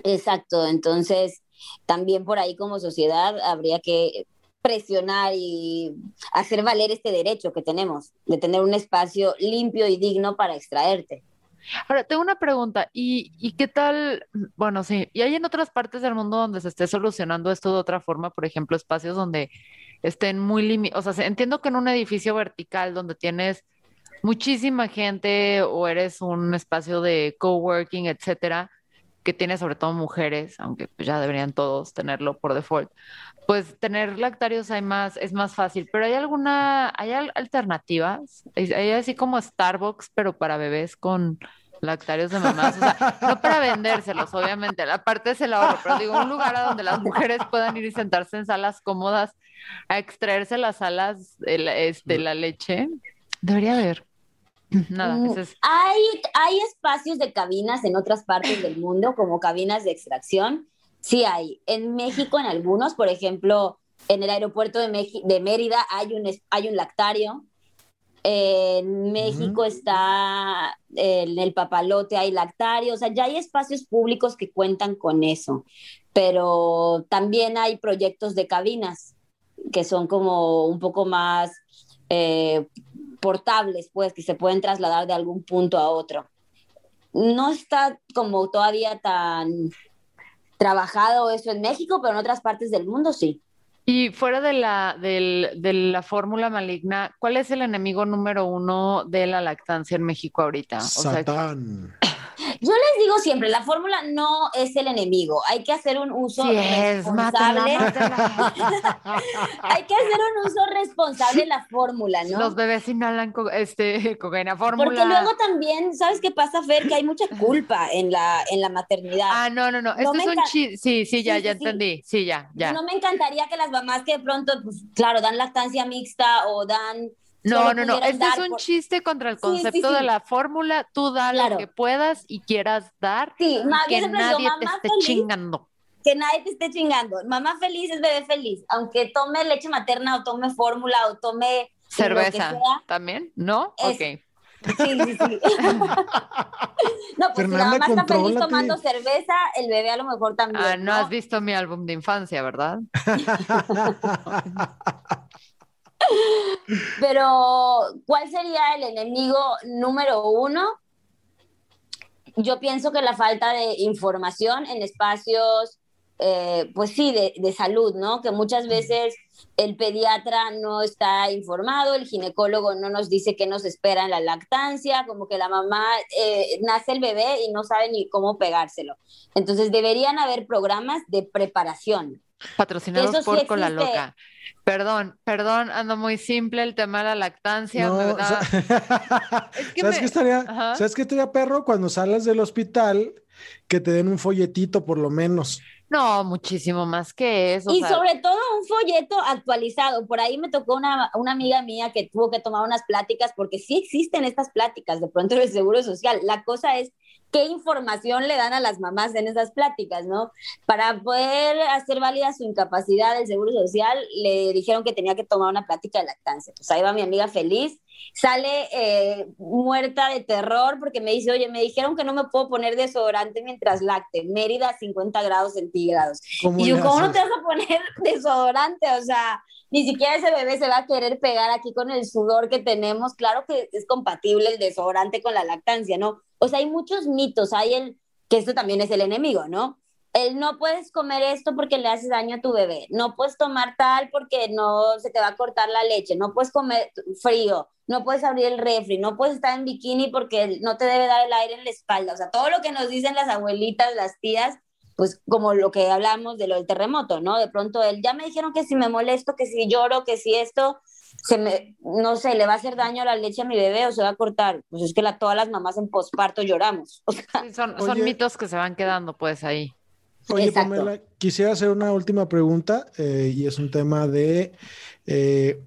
Exacto, 0.02 0.66
entonces 0.66 1.42
también 1.86 2.26
por 2.26 2.38
ahí 2.38 2.54
como 2.54 2.78
sociedad 2.78 3.40
habría 3.40 3.80
que 3.80 4.26
presionar 4.64 5.34
y 5.36 5.94
hacer 6.32 6.62
valer 6.62 6.90
este 6.90 7.12
derecho 7.12 7.52
que 7.52 7.60
tenemos 7.60 8.12
de 8.24 8.38
tener 8.38 8.62
un 8.62 8.72
espacio 8.72 9.34
limpio 9.38 9.86
y 9.86 9.98
digno 9.98 10.36
para 10.36 10.56
extraerte. 10.56 11.22
Ahora, 11.86 12.04
tengo 12.04 12.22
una 12.22 12.38
pregunta. 12.38 12.88
¿Y, 12.94 13.52
qué 13.58 13.68
tal? 13.68 14.26
Bueno, 14.56 14.82
sí. 14.82 15.10
¿Y 15.12 15.20
hay 15.20 15.34
en 15.34 15.44
otras 15.44 15.68
partes 15.68 16.00
del 16.00 16.14
mundo 16.14 16.38
donde 16.38 16.62
se 16.62 16.68
esté 16.68 16.86
solucionando 16.86 17.50
esto 17.50 17.74
de 17.74 17.78
otra 17.78 18.00
forma? 18.00 18.30
Por 18.30 18.46
ejemplo, 18.46 18.74
espacios 18.74 19.16
donde 19.16 19.50
estén 20.02 20.38
muy 20.38 20.62
limitados. 20.62 21.06
O 21.06 21.12
sea, 21.12 21.12
se- 21.12 21.26
entiendo 21.26 21.60
que 21.60 21.68
en 21.68 21.76
un 21.76 21.88
edificio 21.88 22.34
vertical 22.34 22.94
donde 22.94 23.14
tienes 23.14 23.64
muchísima 24.22 24.88
gente 24.88 25.60
o 25.60 25.86
eres 25.86 26.22
un 26.22 26.54
espacio 26.54 27.02
de 27.02 27.36
coworking, 27.38 28.06
etcétera, 28.06 28.70
que 29.24 29.32
tiene 29.32 29.58
sobre 29.58 29.74
todo 29.74 29.92
mujeres, 29.94 30.60
aunque 30.60 30.86
pues 30.86 31.06
ya 31.06 31.18
deberían 31.18 31.52
todos 31.52 31.94
tenerlo 31.94 32.38
por 32.38 32.54
default, 32.54 32.90
pues 33.46 33.78
tener 33.80 34.18
lactarios 34.18 34.70
hay 34.70 34.82
más, 34.82 35.16
es 35.16 35.32
más 35.32 35.54
fácil. 35.54 35.88
Pero 35.90 36.04
¿hay 36.04 36.12
alguna, 36.14 36.92
hay 36.96 37.12
al- 37.12 37.32
alternativas? 37.34 38.44
¿Hay 38.54 38.92
así 38.92 39.14
como 39.14 39.40
Starbucks, 39.40 40.10
pero 40.14 40.36
para 40.36 40.56
bebés 40.58 40.96
con 40.96 41.38
lactarios 41.80 42.30
de 42.30 42.38
mamás? 42.40 42.76
No 43.20 43.40
para 43.40 43.58
vendérselos, 43.60 44.32
obviamente, 44.34 44.86
la 44.86 45.02
parte 45.04 45.32
es 45.32 45.40
el 45.40 45.52
ahorro, 45.54 45.78
pero 45.82 45.98
digo, 45.98 46.18
un 46.18 46.28
lugar 46.28 46.54
a 46.56 46.62
donde 46.62 46.82
las 46.82 47.00
mujeres 47.00 47.38
puedan 47.50 47.76
ir 47.76 47.84
y 47.86 47.92
sentarse 47.92 48.36
en 48.38 48.46
salas 48.46 48.80
cómodas 48.80 49.32
a 49.88 49.98
extraerse 49.98 50.58
las 50.58 50.80
alas, 50.82 51.36
el- 51.46 51.68
este, 51.68 52.18
la 52.18 52.34
leche. 52.34 52.88
Debería 53.40 53.74
haber. 53.74 54.04
Nada, 54.90 55.16
Mm, 55.16 55.38
es... 55.38 55.54
Hay, 55.62 56.02
hay 56.34 56.58
espacios 56.60 57.18
de 57.18 57.32
cabinas 57.32 57.84
en 57.84 57.96
otras 57.96 58.24
partes 58.24 58.62
del 58.62 58.76
mundo, 58.78 59.14
como 59.14 59.40
cabinas 59.40 59.84
de 59.84 59.90
extracción. 59.90 60.68
Sí 61.00 61.24
hay. 61.24 61.60
En 61.66 61.94
México, 61.94 62.38
en 62.38 62.46
algunos, 62.46 62.94
por 62.94 63.08
ejemplo, 63.08 63.78
en 64.08 64.22
el 64.22 64.30
aeropuerto 64.30 64.78
de, 64.78 64.88
Meji- 64.88 65.22
de 65.24 65.40
Mérida 65.40 65.84
hay 65.90 66.14
un, 66.14 66.30
hay 66.50 66.68
un 66.68 66.76
lactario. 66.76 67.44
En 68.26 69.12
México 69.12 69.66
está 69.66 70.78
en 70.94 71.38
el 71.38 71.52
papalote, 71.52 72.16
hay 72.16 72.30
lactario. 72.30 72.94
O 72.94 72.96
sea, 72.96 73.12
ya 73.12 73.24
hay 73.24 73.36
espacios 73.36 73.84
públicos 73.84 74.34
que 74.36 74.50
cuentan 74.50 74.94
con 74.94 75.22
eso. 75.24 75.64
Pero 76.14 77.04
también 77.10 77.58
hay 77.58 77.76
proyectos 77.76 78.34
de 78.34 78.46
cabinas 78.46 79.14
que 79.72 79.84
son 79.84 80.06
como 80.06 80.66
un 80.66 80.78
poco 80.78 81.04
más 81.04 81.52
eh, 82.08 82.66
portables, 83.24 83.88
pues, 83.90 84.12
que 84.12 84.20
se 84.22 84.34
pueden 84.34 84.60
trasladar 84.60 85.06
de 85.06 85.14
algún 85.14 85.42
punto 85.42 85.78
a 85.78 85.88
otro. 85.88 86.26
No 87.14 87.50
está 87.50 87.98
como 88.14 88.50
todavía 88.50 88.98
tan 88.98 89.70
trabajado 90.58 91.30
eso 91.30 91.50
en 91.50 91.62
México, 91.62 92.00
pero 92.02 92.12
en 92.14 92.18
otras 92.20 92.40
partes 92.42 92.70
del 92.70 92.86
mundo 92.86 93.12
sí. 93.14 93.40
Y 93.86 94.10
fuera 94.10 94.40
de 94.40 94.52
la, 94.52 94.96
del- 95.00 95.50
de 95.56 95.72
la 95.72 96.02
fórmula 96.02 96.50
maligna, 96.50 97.14
¿cuál 97.18 97.36
es 97.38 97.50
el 97.50 97.62
enemigo 97.62 98.04
número 98.04 98.44
uno 98.46 99.04
de 99.06 99.26
la 99.26 99.40
lactancia 99.40 99.96
en 99.96 100.02
México 100.04 100.42
ahorita? 100.42 100.78
O 100.78 100.80
sea. 100.80 101.12
Yo 102.60 102.72
les 102.72 103.04
digo 103.04 103.18
siempre, 103.18 103.48
la 103.48 103.62
fórmula 103.62 104.02
no 104.02 104.50
es 104.54 104.74
el 104.76 104.86
enemigo, 104.88 105.42
hay 105.48 105.62
que 105.64 105.72
hacer 105.72 105.98
un 105.98 106.10
uso 106.12 106.42
sí 106.42 106.56
es, 106.56 107.06
mátala, 107.06 107.64
responsable. 107.64 108.52
hay 109.62 109.82
que 109.84 109.94
hacer 109.94 110.20
un 110.36 110.46
uso 110.46 110.60
responsable 110.72 111.42
de 111.42 111.46
la 111.48 111.64
fórmula, 111.66 112.24
¿no? 112.24 112.38
Los 112.38 112.54
bebés 112.54 112.86
inhalan 112.88 113.32
co- 113.32 113.50
este, 113.50 114.16
cocaína 114.18 114.56
fórmula. 114.56 114.84
Porque 114.90 115.04
luego 115.04 115.36
también, 115.36 115.94
¿sabes 115.96 116.20
qué 116.20 116.30
pasa, 116.30 116.62
Fer? 116.62 116.86
Que 116.88 116.94
hay 116.96 117.04
mucha 117.04 117.26
culpa 117.38 117.88
en 117.92 118.10
la, 118.10 118.42
en 118.50 118.60
la 118.60 118.68
maternidad. 118.68 119.28
Ah, 119.30 119.50
no, 119.50 119.70
no, 119.70 119.80
no. 119.82 119.94
No 119.94 120.12
Este 120.12 120.18
es 120.18 120.26
un. 120.26 120.44
Sí, 120.78 121.06
sí, 121.06 121.22
ya, 121.22 121.36
Sí, 121.36 121.42
ya 121.42 121.52
sí. 121.52 121.58
entendí. 121.58 122.02
Sí, 122.04 122.24
ya, 122.24 122.50
ya. 122.54 122.72
No 122.72 122.82
me 122.82 122.92
encantaría 122.92 123.46
que 123.48 123.56
las 123.56 123.70
mamás 123.70 124.02
que 124.04 124.18
de 124.18 124.24
pronto, 124.24 124.52
pues 124.62 124.82
claro, 124.94 125.20
dan 125.20 125.36
lactancia 125.36 125.84
mixta 125.86 126.46
o 126.48 126.66
dan... 126.66 127.10
No, 127.44 127.72
no, 127.74 127.84
no. 127.84 127.98
Este 128.02 128.24
es 128.26 128.38
un 128.38 128.48
por- 128.48 128.58
chiste 128.58 129.02
contra 129.02 129.30
el 129.30 129.36
Sí, 129.36 129.40
sí, 129.42 129.46
concepto 129.62 129.88
sí. 129.90 129.94
de 129.94 130.02
la 130.02 130.20
fórmula. 130.20 130.88
Tú 130.92 131.12
da 131.12 131.30
Claro. 131.30 131.50
lo 131.50 131.58
que 131.58 131.66
puedas 131.68 132.24
y 132.26 132.40
quieras 132.40 132.90
dar 133.00 133.34
Sí, 133.38 133.58
y 133.58 133.88
que 133.88 134.08
nadie 134.08 134.48
te 134.58 134.64
esté 134.64 134.88
feliz. 134.88 135.06
chingando. 135.06 135.68
que 136.02 136.14
nadie 136.14 136.40
te 136.42 136.50
esté 136.50 136.70
chingando. 136.70 137.16
Mamá 137.26 137.56
feliz 137.58 137.90
es 137.90 138.00
bebé 138.00 138.24
feliz, 138.26 138.62
aunque 138.68 139.10
tome 139.14 139.42
leche 139.44 139.68
materna 139.70 140.16
o 140.16 140.22
tome 140.22 140.50
fórmula 140.50 140.96
o 141.08 141.16
tome 141.16 141.70
cerveza 141.88 142.54
también, 142.86 143.32
¿no? 143.36 143.74
ok. 143.78 143.96
Sí, 143.98 144.20
sí, 144.76 145.18
sí. 145.18 145.20
no, 147.18 147.26
pues 147.34 147.46
si 147.46 147.52
la 147.56 147.64
mamá 147.66 147.86
está 147.86 148.04
feliz 148.06 148.36
tomando 148.38 148.76
cerveza, 148.78 149.34
el 149.56 149.68
bebé 149.68 149.90
a 149.90 149.96
lo 149.96 150.04
mejor 150.04 150.36
también. 150.36 150.62
Ah, 150.64 150.76
no, 150.76 150.92
has 150.92 151.08
visto 151.08 151.40
mi 151.40 151.54
álbum 151.54 151.86
de 151.86 151.94
infancia, 151.94 152.42
¿verdad? 152.42 152.80
Pero, 157.00 157.80
¿cuál 158.06 158.30
sería 158.30 158.74
el 158.76 158.84
enemigo 158.84 159.38
número 159.64 160.30
uno? 160.30 160.68
Yo 162.36 162.58
pienso 162.58 162.92
que 162.92 163.02
la 163.02 163.14
falta 163.14 163.52
de 163.52 163.74
información 163.78 164.66
en 164.66 164.82
espacios 164.82 165.78
eh, 166.20 166.70
pues 166.74 166.90
sí, 166.90 167.12
de, 167.12 167.52
salud, 167.52 167.94
¿no? 167.96 168.22
Que 168.22 168.30
muchas 168.30 168.68
veces 168.68 169.16
el 169.56 169.76
pediatra 169.76 170.52
no 170.52 170.80
está 170.82 171.30
informado, 171.32 171.94
el 171.94 172.06
ginecólogo 172.06 172.74
no 172.76 172.88
nos 172.88 173.08
dice 173.08 173.34
qué 173.34 173.46
nos 173.46 173.64
espera 173.64 174.04
en 174.04 174.10
la 174.10 174.20
lactancia, 174.20 175.06
como 175.08 175.26
que 175.26 175.38
la 175.38 175.48
mamá 175.48 175.84
eh, 176.16 176.60
nace 176.62 176.92
el 176.92 177.00
bebé 177.00 177.42
y 177.44 177.52
no 177.52 177.64
sabe 177.64 177.90
ni 177.90 178.08
cómo 178.08 178.38
pegárselo. 178.38 178.96
Entonces 179.34 179.72
deberían 179.72 180.18
haber 180.18 180.46
programas 180.46 181.02
de 181.08 181.24
preparación. 181.24 182.22
Patrocinados 182.56 183.24
por 183.24 183.46
Cola 183.46 183.70
Loca. 183.70 184.16
Perdón, 184.64 185.18
perdón, 185.24 185.70
ando 185.70 185.96
muy 185.96 186.16
simple 186.16 186.62
el 186.62 186.74
tema 186.74 186.98
de 186.98 187.04
la 187.04 187.14
lactancia. 187.14 187.88
¿Sabes, 189.78 189.98
qué 189.98 190.04
estaría, 190.04 190.44
¿Sabes 190.74 190.94
qué 190.94 191.02
estaría 191.02 191.32
perro 191.32 191.64
cuando 191.64 191.88
sales 191.88 192.24
del 192.24 192.40
hospital 192.40 193.14
que 193.68 193.80
te 193.80 193.90
den 193.90 194.08
un 194.08 194.18
folletito 194.18 194.84
por 194.84 194.98
lo 194.98 195.10
menos? 195.10 195.60
No, 195.90 196.24
muchísimo 196.24 196.86
más 196.86 197.12
que 197.12 197.56
eso. 197.56 197.70
Y 197.72 197.82
sobre 197.82 198.16
todo 198.16 198.36
un 198.58 198.66
folleto 198.66 199.20
actualizado. 199.20 200.06
Por 200.06 200.18
ahí 200.18 200.38
me 200.38 200.50
tocó 200.50 200.76
una, 200.76 201.10
una, 201.14 201.32
amiga 201.32 201.62
mía 201.62 201.92
que 201.92 202.08
tuvo 202.10 202.30
que 202.30 202.40
tomar 202.40 202.64
unas 202.64 202.82
pláticas, 202.84 203.32
porque 203.36 203.58
sí 203.58 203.76
existen 203.76 204.24
estas 204.24 204.50
pláticas 204.50 205.00
de 205.00 205.08
pronto 205.08 205.34
del 205.34 205.50
Seguro 205.50 205.82
Social. 205.82 206.20
La 206.22 206.42
cosa 206.42 206.78
es 206.78 206.92
qué 207.34 207.46
información 207.46 208.28
le 208.28 208.36
dan 208.36 208.52
a 208.52 208.60
las 208.60 208.78
mamás 208.78 209.12
en 209.16 209.26
esas 209.26 209.50
pláticas, 209.50 210.06
¿no? 210.06 210.30
Para 210.66 211.02
poder 211.02 211.60
hacer 211.62 211.98
válida 211.98 212.32
su 212.32 212.44
incapacidad 212.44 213.18
del 213.18 213.26
Seguro 213.26 213.50
Social, 213.50 213.98
le 214.22 214.52
dijeron 214.52 214.84
que 214.84 214.92
tenía 214.92 215.16
que 215.16 215.24
tomar 215.24 215.50
una 215.50 215.66
plática 215.66 215.98
de 215.98 216.04
lactancia. 216.04 216.54
Pues 216.56 216.70
ahí 216.70 216.80
va 216.82 216.92
mi 216.92 217.00
amiga 217.00 217.26
feliz, 217.26 217.80
sale 218.14 218.68
eh, 218.72 219.26
muerta 219.38 220.10
de 220.10 220.20
terror 220.20 220.78
porque 220.78 221.00
me 221.00 221.10
dice, 221.10 221.32
oye, 221.32 221.48
me 221.48 221.60
dijeron 221.60 221.96
que 221.96 222.04
no 222.04 222.12
me 222.12 222.22
puedo 222.28 222.48
poner 222.48 222.76
desodorante 222.76 223.42
mientras 223.42 223.82
lacte, 223.82 224.22
Mérida 224.22 224.78
50 224.78 225.20
grados 225.22 225.54
centígrados. 225.54 226.20
Y 226.56 226.68
yo, 226.68 226.80
¿cómo 226.82 227.00
no 227.00 227.10
te 227.10 227.18
vas 227.18 227.30
a 227.36 227.42
poner 227.42 227.80
desodorante? 228.04 228.86
O 228.96 229.02
sea, 229.02 229.42
ni 229.72 229.84
siquiera 229.84 230.14
ese 230.14 230.30
bebé 230.30 230.56
se 230.56 230.68
va 230.68 230.78
a 230.78 230.86
querer 230.86 231.18
pegar 231.18 231.50
aquí 231.50 231.74
con 231.74 231.90
el 231.90 232.06
sudor 232.06 232.48
que 232.48 232.60
tenemos. 232.60 233.14
Claro 233.14 233.44
que 233.48 233.68
es 233.72 233.86
compatible 233.88 234.50
el 234.50 234.60
desodorante 234.60 235.20
con 235.20 235.34
la 235.34 235.42
lactancia, 235.42 235.98
¿no? 235.98 236.20
O 236.44 236.56
hay 236.56 236.66
muchos 236.66 237.06
mitos, 237.06 237.52
hay 237.52 237.74
el, 237.74 237.98
que 238.28 238.36
esto 238.36 238.52
también 238.52 238.82
es 238.82 238.90
el 238.90 239.00
enemigo, 239.00 239.48
¿no? 239.48 239.80
El 240.12 240.38
no 240.38 240.58
puedes 240.58 240.92
comer 240.92 241.22
esto 241.22 241.56
porque 241.56 241.78
le 241.78 241.88
haces 241.88 242.10
daño 242.10 242.36
a 242.36 242.40
tu 242.40 242.52
bebé, 242.52 242.86
no 242.90 243.16
puedes 243.16 243.38
tomar 243.38 243.74
tal 243.78 244.10
porque 244.10 244.48
no 244.50 244.98
se 245.00 245.10
te 245.10 245.20
va 245.20 245.28
a 245.28 245.36
cortar 245.36 245.68
la 245.70 245.82
leche, 245.84 246.16
no 246.16 246.34
puedes 246.34 246.52
comer 246.52 246.92
frío, 247.20 247.68
no 247.86 248.04
puedes 248.04 248.22
abrir 248.24 248.46
el 248.46 248.58
refri, 248.58 248.98
no 248.98 249.16
puedes 249.16 249.36
estar 249.36 249.58
en 249.58 249.64
bikini 249.64 250.08
porque 250.08 250.58
no 250.60 250.76
te 250.76 250.84
debe 250.84 251.06
dar 251.06 251.26
el 251.26 251.32
aire 251.32 251.54
en 251.54 251.64
la 251.64 251.70
espalda. 251.70 252.12
O 252.12 252.16
sea, 252.16 252.30
todo 252.30 252.50
lo 252.50 252.60
que 252.60 252.72
nos 252.72 252.88
dicen 252.88 253.14
las 253.14 253.28
abuelitas, 253.28 253.94
las 253.96 254.20
tías, 254.20 254.56
pues 254.96 255.20
como 255.28 255.54
lo 255.54 255.70
que 255.70 255.90
hablamos 255.90 256.36
de 256.36 256.46
lo 256.46 256.56
del 256.56 256.66
terremoto, 256.66 257.20
¿no? 257.20 257.38
De 257.38 257.48
pronto 257.48 257.82
él, 257.82 258.00
ya 258.02 258.12
me 258.12 258.26
dijeron 258.26 258.52
que 258.52 258.64
si 258.64 258.76
me 258.76 258.88
molesto, 258.88 259.34
que 259.34 259.46
si 259.46 259.66
lloro, 259.68 260.04
que 260.04 260.18
si 260.18 260.34
esto, 260.34 260.78
se 261.24 261.38
me, 261.38 261.74
no 261.80 262.16
sé, 262.16 262.34
le 262.34 262.46
va 262.46 262.52
a 262.52 262.56
hacer 262.56 262.76
daño 262.76 263.00
a 263.00 263.06
la 263.06 263.16
leche 263.16 263.40
a 263.40 263.46
mi 263.46 263.56
bebé 263.56 263.86
o 263.86 263.92
se 263.92 264.02
va 264.02 264.10
a 264.10 264.14
cortar. 264.14 264.60
Pues 264.68 264.82
es 264.82 264.92
que 264.92 265.00
la, 265.00 265.18
todas 265.18 265.34
las 265.34 265.48
mamás 265.48 265.78
en 265.78 265.88
posparto 265.88 266.42
lloramos. 266.42 267.02
son, 267.54 267.80
son 267.80 268.04
mitos 268.04 268.36
que 268.36 268.46
se 268.46 268.56
van 268.56 268.76
quedando 268.76 269.16
pues 269.16 269.42
ahí. 269.42 269.72
Oye, 270.28 270.52
Pamela, 270.52 271.00
quisiera 271.16 271.52
hacer 271.52 271.70
una 271.70 271.92
última 271.92 272.28
pregunta 272.28 272.86
eh, 272.98 273.32
y 273.34 273.46
es 273.46 273.58
un 273.58 273.70
tema 273.70 274.06
de... 274.06 274.52
Eh, 275.06 275.62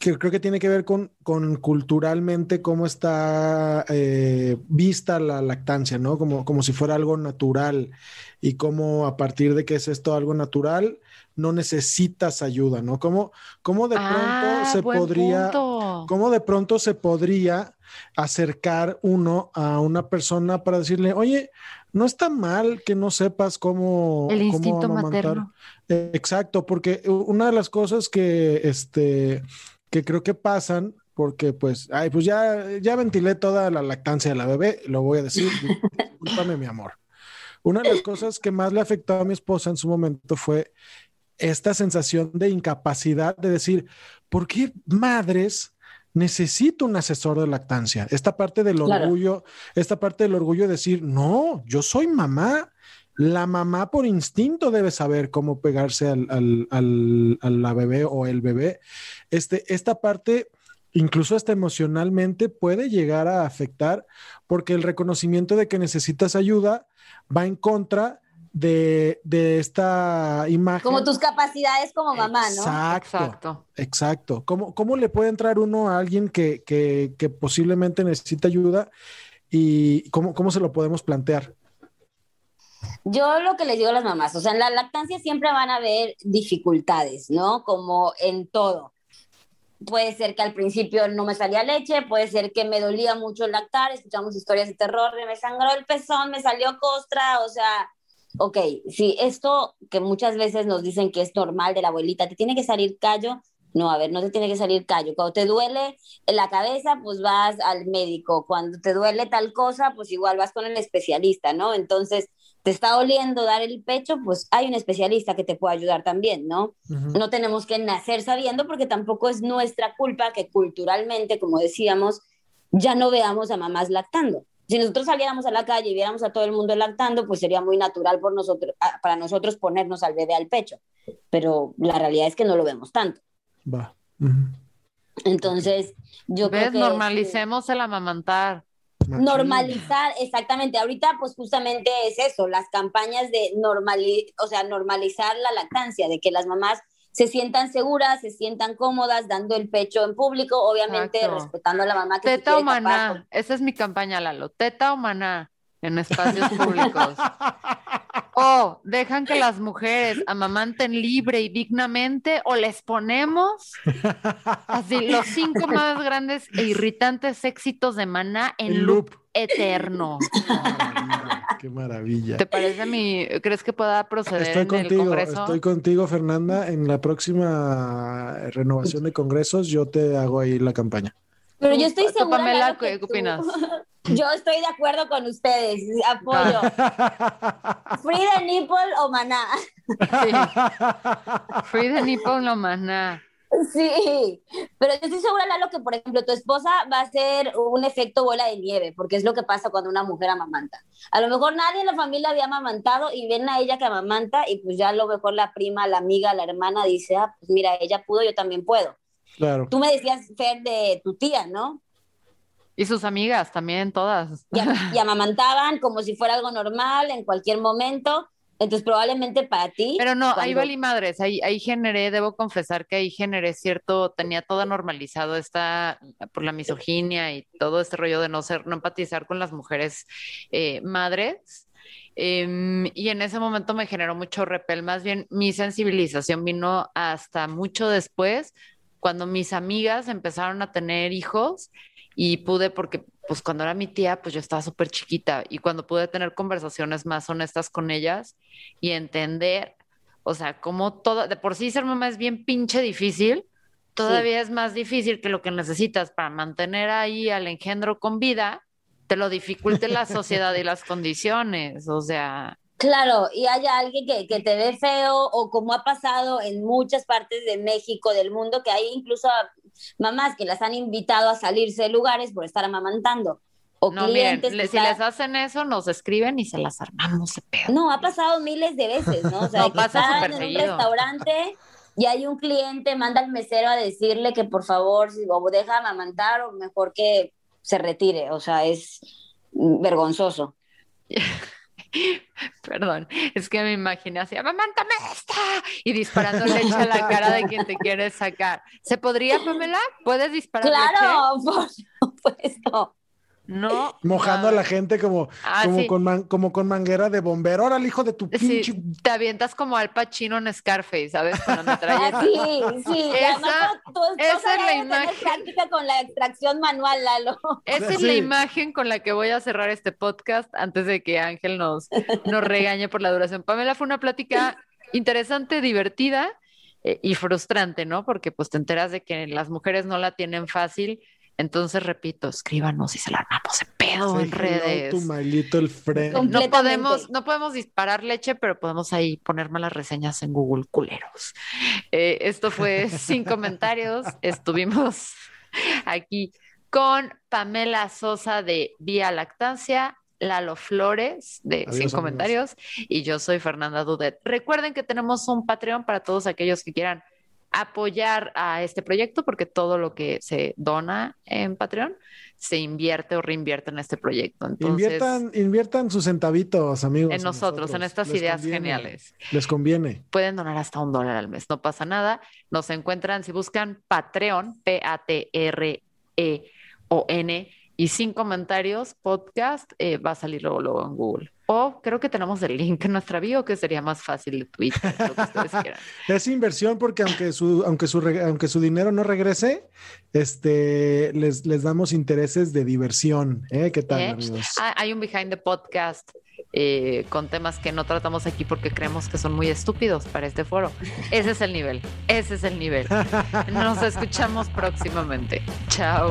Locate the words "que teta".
152.20-152.56